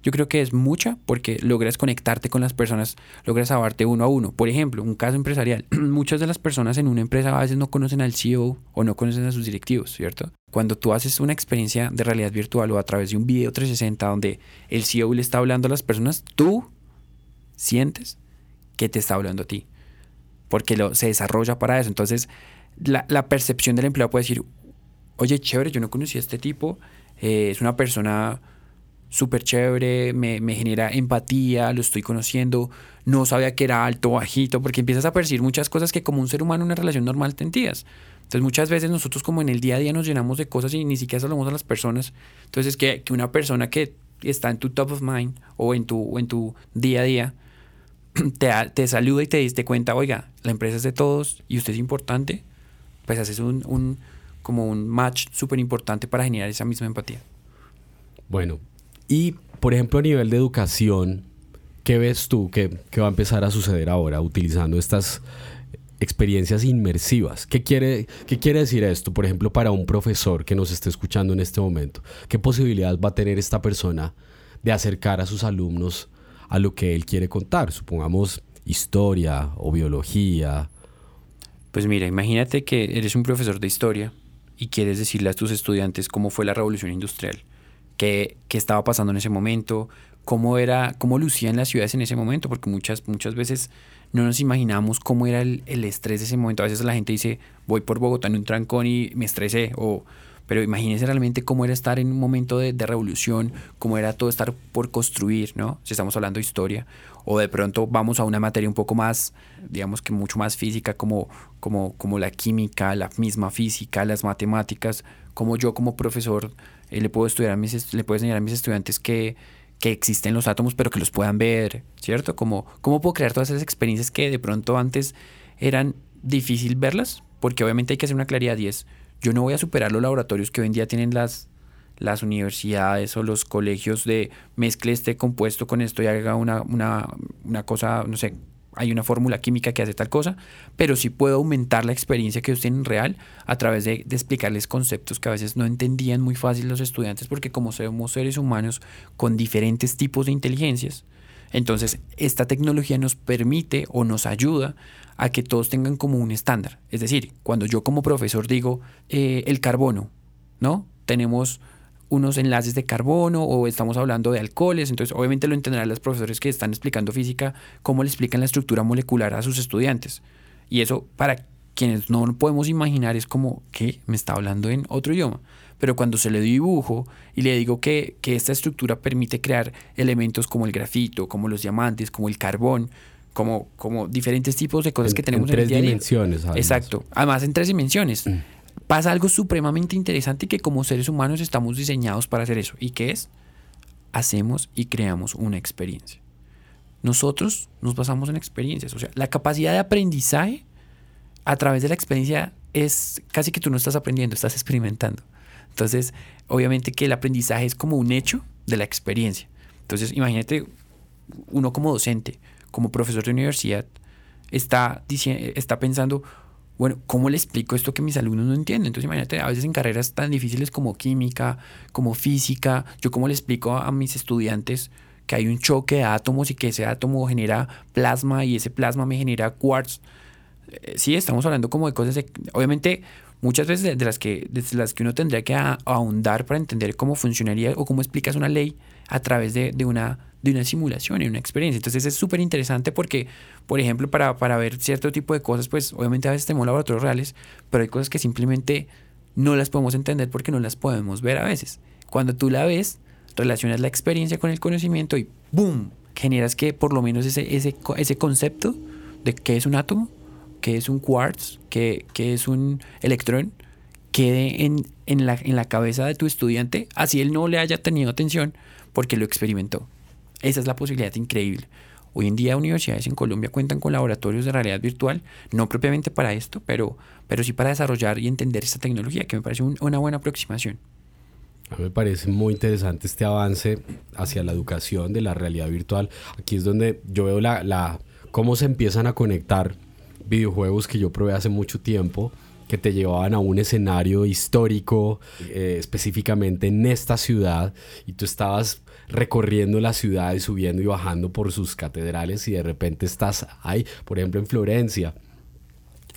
yo 0.04 0.12
creo 0.12 0.28
que 0.28 0.42
es 0.42 0.52
mucha 0.52 0.98
porque 1.06 1.40
logras 1.42 1.78
conectarte 1.78 2.30
con 2.30 2.42
las 2.42 2.54
personas, 2.54 2.98
logras 3.24 3.52
hablarte 3.52 3.86
uno 3.86 4.04
a 4.04 4.08
uno. 4.08 4.34
Por 4.34 4.50
ejemplo, 4.50 4.84
un 4.84 4.96
caso 4.96 5.16
empresarial. 5.16 5.66
Muchas 5.72 6.20
de 6.20 6.28
las 6.28 6.40
personas 6.40 6.78
en 6.78 6.90
una 6.90 7.00
empresa 7.00 7.36
a 7.36 7.40
veces 7.40 7.56
no 7.56 7.70
conocen 7.70 8.02
al 8.02 8.14
CEO 8.14 8.58
o 8.74 8.84
no 8.84 8.98
conocen 8.98 9.26
a 9.26 9.32
sus 9.32 9.46
directivos, 9.46 9.94
¿cierto? 9.94 10.34
Cuando 10.52 10.78
tú 10.78 10.92
haces 10.92 11.22
una 11.22 11.32
experiencia 11.32 11.90
de 11.90 12.04
realidad 12.04 12.34
virtual 12.34 12.70
o 12.72 12.80
a 12.80 12.84
través 12.84 13.12
de 13.12 13.16
un 13.16 13.26
video 13.26 13.54
360 13.54 14.06
donde 14.06 14.40
el 14.68 14.84
CEO 14.84 15.14
le 15.14 15.22
está 15.22 15.38
hablando 15.38 15.68
a 15.68 15.70
las 15.70 15.84
personas, 15.84 16.26
tú 16.36 16.70
sientes 17.56 18.18
que 18.76 18.90
te 18.90 19.00
está 19.00 19.16
hablando 19.16 19.44
a 19.44 19.46
ti. 19.46 19.68
Porque 20.50 20.76
lo, 20.76 20.96
se 20.96 21.08
desarrolla 21.08 21.60
para 21.60 21.80
eso. 21.80 21.88
Entonces, 21.88 22.28
la, 22.76 23.06
la 23.08 23.30
percepción 23.30 23.78
del 23.78 23.86
empleado 23.86 24.10
puede 24.10 24.24
decir, 24.24 24.44
oye, 25.18 25.40
chévere, 25.40 25.72
yo 25.72 25.80
no 25.82 25.90
conocí 25.90 26.18
a 26.18 26.22
este 26.22 26.38
tipo, 26.38 26.78
eh, 27.22 27.50
es 27.52 27.62
una 27.62 27.76
persona 27.76 28.42
súper 29.10 29.44
chévere, 29.44 30.12
me, 30.14 30.56
genera 30.56 30.90
empatía, 30.90 31.72
lo 31.72 31.82
estoy 31.82 32.02
conociendo, 32.02 32.72
no 33.06 33.28
sabía 33.28 33.54
que 33.54 33.64
era 33.64 33.86
alto 33.86 34.10
o 34.10 34.14
bajito, 34.14 34.62
porque 34.62 34.80
empiezas 34.80 35.06
a 35.06 35.14
percibir 35.14 35.44
muchas 35.44 35.70
cosas 35.70 35.92
que 35.92 36.02
como 36.02 36.20
un 36.20 36.28
ser 36.28 36.42
humano 36.42 36.64
en 36.64 36.68
una 36.68 36.76
relación 36.76 37.06
normal 37.06 37.36
te 37.36 37.44
entiendes. 37.44 37.86
Entonces 38.24 38.42
muchas 38.42 38.72
veces 38.72 38.90
nosotros 38.90 39.22
como 39.22 39.44
en 39.44 39.50
el 39.50 39.60
día 39.60 39.76
a 39.76 39.80
día 39.80 39.94
nos 39.94 40.08
llenamos 40.08 40.40
de 40.40 40.48
cosas 40.48 40.74
y 40.74 40.84
ni 40.84 40.98
siquiera 40.98 41.20
saludamos 41.20 41.48
a 41.48 41.52
las 41.52 41.64
personas. 41.64 42.14
Entonces 42.46 42.76
que, 42.76 43.04
que 43.04 43.14
una 43.14 43.32
persona 43.32 43.70
que 43.70 43.94
está 44.24 44.50
en 44.50 44.58
tu 44.58 44.72
top 44.72 44.94
of 44.94 45.02
mind 45.02 45.38
o 45.58 45.76
en 45.76 45.86
tu, 45.86 46.18
en 46.18 46.28
tu 46.28 46.56
día 46.74 47.02
a 47.02 47.04
día 47.04 47.34
te, 48.40 48.50
te 48.74 48.88
saluda 48.88 49.22
y 49.22 49.28
te 49.28 49.38
diste 49.38 49.64
cuenta, 49.64 49.94
oiga, 49.94 50.32
la 50.42 50.50
empresa 50.50 50.78
es 50.78 50.84
de 50.84 50.92
todos 50.92 51.44
y 51.48 51.60
usted 51.60 51.74
es 51.74 51.80
importante, 51.80 52.44
pues 53.06 53.20
haces 53.20 53.38
un, 53.38 53.64
un 53.68 54.00
como 54.44 54.68
un 54.68 54.88
match 54.88 55.28
súper 55.32 55.58
importante 55.58 56.08
para 56.08 56.26
generar 56.26 56.50
esa 56.50 56.66
misma 56.66 56.86
empatía. 56.86 57.22
Bueno, 58.30 58.60
y, 59.08 59.36
por 59.60 59.74
ejemplo, 59.74 60.00
a 60.00 60.02
nivel 60.02 60.30
de 60.30 60.38
educación, 60.38 61.24
¿qué 61.84 61.98
ves 61.98 62.28
tú 62.28 62.52
que, 62.52 62.68
va 63.00 63.06
a 63.06 63.10
empezar 63.10 63.44
a 63.44 63.52
suceder 63.52 63.90
ahora 63.90 64.22
utilizando 64.22 64.78
estas 64.78 65.22
experiencias 66.00 66.64
inmersivas? 66.64 67.48
¿Qué 67.48 67.64
quiere, 67.64 68.08
¿Qué 68.28 68.38
quiere 68.38 68.60
decir 68.60 68.84
esto, 68.84 69.14
por 69.14 69.26
ejemplo, 69.26 69.52
para 69.52 69.72
un 69.72 69.86
profesor 69.86 70.46
que 70.46 70.56
nos 70.56 70.72
esté 70.72 70.90
escuchando 70.90 71.34
en 71.34 71.40
este 71.40 71.62
momento? 71.62 72.04
¿Qué 72.28 72.38
posibilidad 72.38 73.00
va 73.00 73.10
a 73.10 73.16
tener 73.16 73.40
esta 73.40 73.62
persona 73.62 74.14
de 74.62 74.72
acercar 74.72 75.22
a 75.22 75.26
sus 75.26 75.44
alumnos 75.44 76.10
a 76.50 76.60
lo 76.60 76.76
que 76.76 76.96
él 76.96 77.06
quiere 77.06 77.30
contar? 77.30 77.72
Supongamos 77.72 78.44
historia 78.66 79.52
o 79.58 79.72
biología. 79.72 80.70
Pues 81.72 81.88
mira, 81.88 82.08
imagínate 82.08 82.64
que 82.64 82.98
eres 82.98 83.16
un 83.16 83.24
profesor 83.24 83.60
de 83.60 83.68
historia 83.68 84.14
y 84.58 84.68
quieres 84.68 85.00
decirle 85.00 85.30
a 85.30 85.34
tus 85.34 85.52
estudiantes 85.52 86.08
cómo 86.08 86.30
fue 86.30 86.46
la 86.46 86.54
revolución 86.54 86.92
industrial 86.92 87.44
qué, 87.98 88.38
estaba 88.52 88.84
pasando 88.84 89.12
en 89.12 89.18
ese 89.18 89.30
momento, 89.30 89.90
cómo 90.26 90.58
era, 90.58 90.96
cómo 90.98 91.18
lucían 91.20 91.56
las 91.56 91.70
ciudades 91.70 91.94
en 91.94 92.02
ese 92.02 92.16
momento, 92.16 92.50
porque 92.50 92.70
muchas, 92.70 93.08
muchas 93.08 93.36
veces 93.36 93.70
no 94.12 94.24
nos 94.24 94.40
imaginamos 94.40 95.00
cómo 95.00 95.28
era 95.28 95.42
el, 95.42 95.84
estrés 95.84 96.20
de 96.20 96.26
ese 96.26 96.38
momento. 96.38 96.64
A 96.64 96.68
veces 96.68 96.84
la 96.84 96.94
gente 96.94 97.12
dice, 97.12 97.40
voy 97.68 97.82
por 97.82 98.00
Bogotá 98.00 98.28
en 98.28 98.36
un 98.36 98.44
trancón 98.44 98.86
y 98.86 99.12
me 99.16 99.26
estresé, 99.26 99.72
o, 99.76 100.04
pero 100.48 100.62
imagínense 100.62 101.06
realmente 101.06 101.44
cómo 101.44 101.66
era 101.66 101.74
estar 101.74 102.00
en 102.00 102.12
un 102.12 102.20
momento 102.20 102.58
de, 102.58 102.74
revolución, 102.74 103.54
cómo 103.80 103.98
era 103.98 104.14
todo 104.14 104.30
estar 104.30 104.54
por 104.72 104.92
construir, 104.92 105.54
¿no? 105.56 105.80
Si 105.84 105.94
estamos 105.94 106.16
hablando 106.16 106.38
de 106.38 106.42
historia, 106.42 106.86
o 107.26 107.40
de 107.40 107.48
pronto 107.48 107.88
vamos 107.88 108.20
a 108.20 108.26
una 108.26 108.40
materia 108.40 108.68
un 108.68 108.76
poco 108.76 108.96
más, 108.96 109.34
digamos 109.70 110.02
que 110.02 110.12
mucho 110.12 110.38
más 110.38 110.58
física, 110.58 110.96
como, 110.96 111.30
como, 111.60 111.94
como 111.94 112.20
la 112.20 112.32
química, 112.32 112.96
la 112.96 113.10
misma 113.18 113.52
física, 113.52 114.04
las 114.06 114.24
matemáticas, 114.24 115.04
como 115.34 115.58
yo 115.58 115.74
como 115.74 115.96
profesor 115.96 116.52
eh, 116.92 117.02
le 117.02 117.10
puedo 117.10 117.28
estudiar 117.28 117.54
a 117.54 117.58
mis, 117.58 117.94
le 117.94 118.04
puedo 118.04 118.18
enseñar 118.18 118.38
a 118.38 118.42
mis 118.42 118.54
estudiantes 118.54 119.00
que, 119.00 119.36
que 119.80 119.92
existen 119.92 120.34
los 120.34 120.48
átomos, 120.48 120.76
pero 120.76 120.90
que 120.90 121.00
los 121.00 121.12
puedan 121.12 121.38
ver, 121.38 121.84
¿cierto? 122.00 122.36
Como, 122.36 122.66
¿Cómo 122.82 123.02
puedo 123.02 123.14
crear 123.14 123.34
todas 123.34 123.50
esas 123.50 123.64
experiencias 123.64 124.12
que 124.12 124.30
de 124.30 124.40
pronto 124.40 124.78
antes 124.78 125.16
eran 125.58 125.96
difícil 126.22 126.76
verlas? 126.76 127.24
Porque 127.40 127.64
obviamente 127.64 127.94
hay 127.94 127.98
que 127.98 128.06
hacer 128.06 128.16
una 128.16 128.26
claridad 128.26 128.58
y 128.58 128.68
es, 128.68 128.86
yo 129.24 129.34
no 129.34 129.42
voy 129.42 129.54
a 129.54 129.58
superar 129.58 129.92
los 129.92 130.02
laboratorios 130.02 130.52
que 130.52 130.62
hoy 130.62 130.68
en 130.68 130.74
día 130.74 130.86
tienen 130.86 131.14
las, 131.14 131.48
las 131.98 132.22
universidades 132.22 133.16
o 133.18 133.24
los 133.24 133.46
colegios 133.46 134.04
de 134.04 134.30
mezcle 134.58 134.92
este 134.92 135.18
compuesto 135.18 135.66
con 135.66 135.82
esto 135.82 136.04
y 136.04 136.08
haga 136.08 136.36
una, 136.36 136.62
una, 136.62 137.08
una 137.46 137.66
cosa, 137.66 138.04
no 138.06 138.18
sé, 138.18 138.36
hay 138.76 138.92
una 138.92 139.04
fórmula 139.04 139.40
química 139.40 139.72
que 139.72 139.82
hace 139.82 139.94
tal 139.94 140.10
cosa, 140.10 140.36
pero 140.76 140.96
sí 140.98 141.10
puedo 141.10 141.36
aumentar 141.36 141.86
la 141.86 141.94
experiencia 141.94 142.42
que 142.42 142.52
ellos 142.52 142.62
tienen 142.62 142.84
real 142.86 143.16
a 143.46 143.58
través 143.58 143.86
de, 143.86 144.06
explicarles 144.10 144.68
conceptos 144.68 145.20
que 145.20 145.30
a 145.30 145.32
veces 145.32 145.56
no 145.56 145.66
entendían 145.66 146.22
muy 146.22 146.36
fácil 146.36 146.68
los 146.68 146.82
estudiantes, 146.82 147.28
porque 147.28 147.50
como 147.50 147.72
somos 147.72 148.12
seres 148.12 148.38
humanos 148.38 148.82
con 149.16 149.38
diferentes 149.38 149.96
tipos 149.96 150.26
de 150.26 150.34
inteligencias, 150.34 151.06
Entonces, 151.54 152.00
esta 152.18 152.46
tecnología 152.46 152.98
nos 152.98 153.16
permite 153.16 153.86
o 153.90 154.04
nos 154.04 154.26
ayuda 154.26 154.76
a 155.16 155.30
que 155.30 155.44
todos 155.44 155.70
tengan 155.70 155.96
como 155.96 156.18
un 156.18 156.32
estándar. 156.32 156.80
Es 156.90 157.00
decir, 157.00 157.32
cuando 157.44 157.66
yo 157.66 157.84
como 157.84 158.02
profesor 158.02 158.48
digo 158.48 158.82
eh, 159.08 159.44
el 159.48 159.60
carbono, 159.60 160.10
¿no? 160.60 160.88
Tenemos 161.06 161.62
unos 162.10 162.38
enlaces 162.38 162.76
de 162.76 162.86
carbono 162.86 163.44
o 163.44 163.68
estamos 163.68 163.98
hablando 163.98 164.32
de 164.32 164.40
alcoholes, 164.40 164.90
entonces 164.90 165.16
obviamente 165.16 165.48
lo 165.48 165.56
entenderán 165.56 165.90
los 165.90 166.00
profesores 166.00 166.40
que 166.40 166.50
están 166.50 166.72
explicando 166.72 167.12
física, 167.12 167.54
cómo 167.82 168.04
le 168.04 168.10
explican 168.10 168.42
la 168.42 168.46
estructura 168.46 168.84
molecular 168.84 169.34
a 169.34 169.42
sus 169.42 169.58
estudiantes. 169.58 170.22
Y 170.70 170.82
eso 170.82 171.08
para 171.16 171.46
quienes 171.76 172.10
no 172.10 172.34
podemos 172.38 172.68
imaginar 172.70 173.16
es 173.16 173.28
como 173.28 173.64
que 173.72 174.00
me 174.06 174.16
está 174.16 174.34
hablando 174.34 174.70
en 174.70 174.86
otro 174.90 175.14
idioma. 175.14 175.40
Pero 175.80 175.96
cuando 175.96 176.18
se 176.18 176.32
le 176.32 176.40
dibujo 176.40 177.08
y 177.36 177.42
le 177.42 177.58
digo 177.58 177.80
que, 177.80 178.16
que 178.22 178.36
esta 178.36 178.52
estructura 178.52 179.00
permite 179.00 179.42
crear 179.42 179.74
elementos 179.98 180.48
como 180.48 180.66
el 180.66 180.72
grafito, 180.72 181.28
como 181.28 181.50
los 181.50 181.62
diamantes, 181.62 182.10
como 182.10 182.30
el 182.30 182.38
carbón, 182.38 182.90
como, 183.34 183.68
como 183.76 184.08
diferentes 184.08 184.56
tipos 184.56 184.86
de 184.86 184.94
cosas 184.94 185.14
que 185.14 185.24
tenemos 185.24 185.50
en, 185.50 185.56
tres 185.56 185.72
el 185.72 185.82
dimensiones. 185.82 186.46
Exacto. 186.56 187.04
Además, 187.12 187.44
en 187.44 187.54
tres 187.54 187.68
dimensiones. 187.68 188.26
Mm. 188.26 188.38
Pasa 188.88 189.12
algo 189.12 189.28
supremamente 189.28 189.96
interesante 189.96 190.48
que 190.48 190.60
como 190.60 190.84
seres 190.84 191.10
humanos 191.10 191.42
estamos 191.42 191.78
diseñados 191.78 192.28
para 192.28 192.44
hacer 192.44 192.58
eso. 192.58 192.76
¿Y 192.80 192.92
qué 192.92 193.12
es? 193.12 193.30
Hacemos 194.12 194.70
y 194.76 194.86
creamos 194.86 195.36
una 195.36 195.58
experiencia. 195.58 196.22
Nosotros 197.02 197.70
nos 197.82 197.96
basamos 197.96 198.30
en 198.30 198.36
experiencias. 198.36 198.94
O 198.94 199.00
sea, 199.00 199.10
la 199.16 199.28
capacidad 199.28 199.72
de 199.72 199.80
aprendizaje 199.80 200.64
a 201.46 201.56
través 201.56 201.82
de 201.82 201.90
la 201.90 201.96
experiencia 201.96 202.54
es 202.74 203.22
casi 203.32 203.52
que 203.52 203.60
tú 203.60 203.70
no 203.70 203.78
estás 203.78 203.96
aprendiendo, 203.96 204.34
estás 204.34 204.54
experimentando. 204.54 205.24
Entonces, 205.70 206.14
obviamente 206.48 206.92
que 206.92 207.06
el 207.06 207.12
aprendizaje 207.12 207.66
es 207.66 207.76
como 207.76 207.98
un 207.98 208.12
hecho 208.12 208.44
de 208.68 208.78
la 208.78 208.84
experiencia. 208.84 209.48
Entonces, 209.82 210.12
imagínate 210.14 210.66
uno 211.52 211.74
como 211.74 211.92
docente 211.92 212.40
como 212.74 212.92
profesor 212.92 213.24
de 213.24 213.32
universidad, 213.32 213.86
está, 214.50 215.04
está 215.08 215.80
pensando, 215.80 216.24
bueno, 216.80 216.98
¿cómo 217.06 217.30
le 217.30 217.38
explico 217.38 217.76
esto 217.76 217.94
que 217.94 218.02
mis 218.02 218.18
alumnos 218.18 218.48
no 218.48 218.56
entienden? 218.56 218.88
Entonces 218.88 219.06
imagínate, 219.06 219.40
a 219.40 219.48
veces 219.48 219.64
en 219.64 219.74
carreras 219.74 220.14
tan 220.14 220.32
difíciles 220.32 220.72
como 220.72 220.96
química, 220.96 221.60
como 221.92 222.16
física, 222.16 222.86
yo 223.00 223.12
cómo 223.12 223.28
le 223.28 223.34
explico 223.36 223.78
a, 223.78 223.92
mis 223.92 224.16
estudiantes 224.16 224.90
que 225.28 225.36
hay 225.36 225.48
un 225.48 225.60
choque 225.60 225.98
de 225.98 226.04
átomos 226.04 226.50
y 226.50 226.56
que 226.56 226.70
ese 226.70 226.88
átomo 226.88 227.28
genera 227.28 227.68
plasma 227.94 228.44
y 228.44 228.56
ese 228.56 228.72
plasma 228.72 229.06
me 229.06 229.18
genera 229.18 229.52
quartz. 229.52 230.02
Eh, 230.70 230.94
sí, 230.98 231.16
estamos 231.16 231.46
hablando 231.46 231.70
como 231.70 231.88
de 231.88 231.94
cosas, 231.94 232.24
obviamente 232.54 233.02
muchas 233.42 233.68
veces 233.68 233.98
de, 233.98 234.06
las 234.06 234.20
que, 234.20 234.48
de 234.50 234.64
las 234.74 234.94
que 234.94 235.04
uno 235.04 235.14
tendría 235.14 235.44
que 235.44 235.56
ahondar 235.56 236.46
para 236.46 236.58
entender 236.58 236.96
cómo 236.96 237.16
funcionaría 237.16 237.74
o 237.76 237.86
cómo 237.86 238.02
explicas 238.02 238.36
una 238.36 238.48
ley 238.48 238.78
a 239.10 239.20
través 239.20 239.54
de, 239.54 239.72
de 239.72 239.86
una 239.86 240.20
de 240.44 240.52
una 240.52 240.66
simulación 240.66 241.22
y 241.22 241.28
una 241.28 241.40
experiencia. 241.40 241.78
Entonces 241.78 242.06
es 242.06 242.16
súper 242.16 242.42
interesante 242.42 242.92
porque, 242.92 243.28
por 243.66 243.80
ejemplo, 243.80 244.12
para, 244.12 244.38
para, 244.38 244.58
ver 244.58 244.78
cierto 244.78 245.12
tipo 245.12 245.34
de 245.34 245.42
cosas, 245.42 245.70
pues 245.70 245.94
obviamente 245.94 246.28
a 246.28 246.32
veces 246.32 246.46
tenemos 246.46 246.66
laboratorios 246.66 247.02
reales, 247.02 247.34
pero 247.70 247.82
hay 247.82 247.88
cosas 247.88 248.10
que 248.10 248.20
simplemente 248.20 248.88
no 249.36 249.56
las 249.56 249.70
podemos 249.70 249.96
entender 249.96 250.30
porque 250.30 250.52
no 250.52 250.60
las 250.60 250.76
podemos 250.76 251.22
ver 251.22 251.38
a 251.38 251.46
veces. 251.46 251.80
Cuando 252.10 252.36
tú 252.36 252.50
la 252.50 252.66
ves, 252.66 253.00
relacionas 253.38 253.80
la 253.80 253.88
experiencia 253.88 254.38
con 254.38 254.52
el 254.52 254.60
conocimiento 254.60 255.18
y 255.18 255.30
¡boom! 255.52 255.92
generas 256.14 256.56
que 256.56 256.74
por 256.74 256.94
lo 256.94 257.02
menos 257.02 257.26
ese, 257.26 257.56
ese, 257.56 257.76
ese 257.98 258.18
concepto 258.18 258.76
de 259.24 259.34
qué 259.34 259.56
es 259.56 259.66
un 259.66 259.76
átomo, 259.76 260.10
qué 260.64 260.78
es 260.78 260.88
un 260.88 261.00
quartz, 261.00 261.60
qué, 261.70 262.06
qué 262.14 262.34
es 262.34 262.48
un 262.48 262.82
electrón, 263.02 263.52
quede 264.14 264.64
en, 264.64 264.88
en, 265.08 265.26
la, 265.26 265.38
en 265.44 265.58
la 265.58 265.66
cabeza 265.66 266.06
de 266.06 266.16
tu 266.16 266.26
estudiante, 266.26 266.88
así 266.96 267.20
él 267.20 267.34
no 267.34 267.50
le 267.50 267.60
haya 267.60 267.84
tenido 267.84 268.10
atención 268.10 268.54
porque 268.94 269.18
lo 269.18 269.26
experimentó. 269.26 269.86
Esa 270.42 270.62
es 270.62 270.66
la 270.66 270.78
posibilidad 270.78 271.14
increíble. 271.16 271.68
Hoy 272.14 272.28
en 272.28 272.38
día 272.38 272.56
universidades 272.56 273.08
en 273.08 273.14
Colombia 273.14 273.52
cuentan 273.52 273.82
con 273.82 273.92
laboratorios 273.92 274.46
de 274.46 274.54
realidad 274.54 274.80
virtual, 274.80 275.22
no 275.52 275.68
propiamente 275.68 276.12
para 276.12 276.32
esto, 276.32 276.62
pero, 276.66 276.98
pero 277.28 277.44
sí 277.44 277.52
para 277.52 277.72
desarrollar 277.72 278.18
y 278.18 278.30
entender 278.30 278.64
esta 278.64 278.80
tecnología, 278.80 279.26
que 279.26 279.36
me 279.36 279.42
parece 279.42 279.64
una 279.64 279.98
buena 279.98 280.18
aproximación. 280.18 280.78
A 281.72 281.76
mí 281.76 281.84
me 281.84 281.92
parece 281.92 282.30
muy 282.30 282.54
interesante 282.54 283.08
este 283.08 283.26
avance 283.26 283.80
hacia 284.16 284.44
la 284.44 284.54
educación 284.54 285.12
de 285.12 285.20
la 285.20 285.34
realidad 285.34 285.68
virtual. 285.68 286.10
Aquí 286.40 286.56
es 286.56 286.64
donde 286.64 287.02
yo 287.06 287.26
veo 287.26 287.42
la, 287.42 287.66
la 287.66 288.00
cómo 288.32 288.56
se 288.56 288.64
empiezan 288.64 289.08
a 289.08 289.14
conectar 289.14 289.76
videojuegos 290.28 290.88
que 290.88 291.00
yo 291.00 291.12
probé 291.12 291.34
hace 291.34 291.50
mucho 291.50 291.80
tiempo 291.80 292.32
que 292.68 292.78
te 292.78 292.94
llevaban 292.94 293.34
a 293.34 293.40
un 293.40 293.60
escenario 293.60 294.26
histórico, 294.26 295.20
eh, 295.42 295.76
específicamente 295.78 296.68
en 296.68 296.86
esta 296.86 297.18
ciudad, 297.18 297.74
y 298.08 298.14
tú 298.14 298.26
estabas 298.26 298.82
recorriendo 299.10 299.80
la 299.80 299.94
ciudad 299.94 300.34
y 300.34 300.40
subiendo 300.40 300.82
y 300.82 300.86
bajando 300.86 301.32
por 301.32 301.52
sus 301.52 301.76
catedrales 301.76 302.48
y 302.48 302.54
de 302.54 302.64
repente 302.64 303.06
estás 303.06 303.46
ahí, 303.62 303.86
por 304.06 304.18
ejemplo 304.18 304.40
en 304.40 304.48
Florencia. 304.48 305.14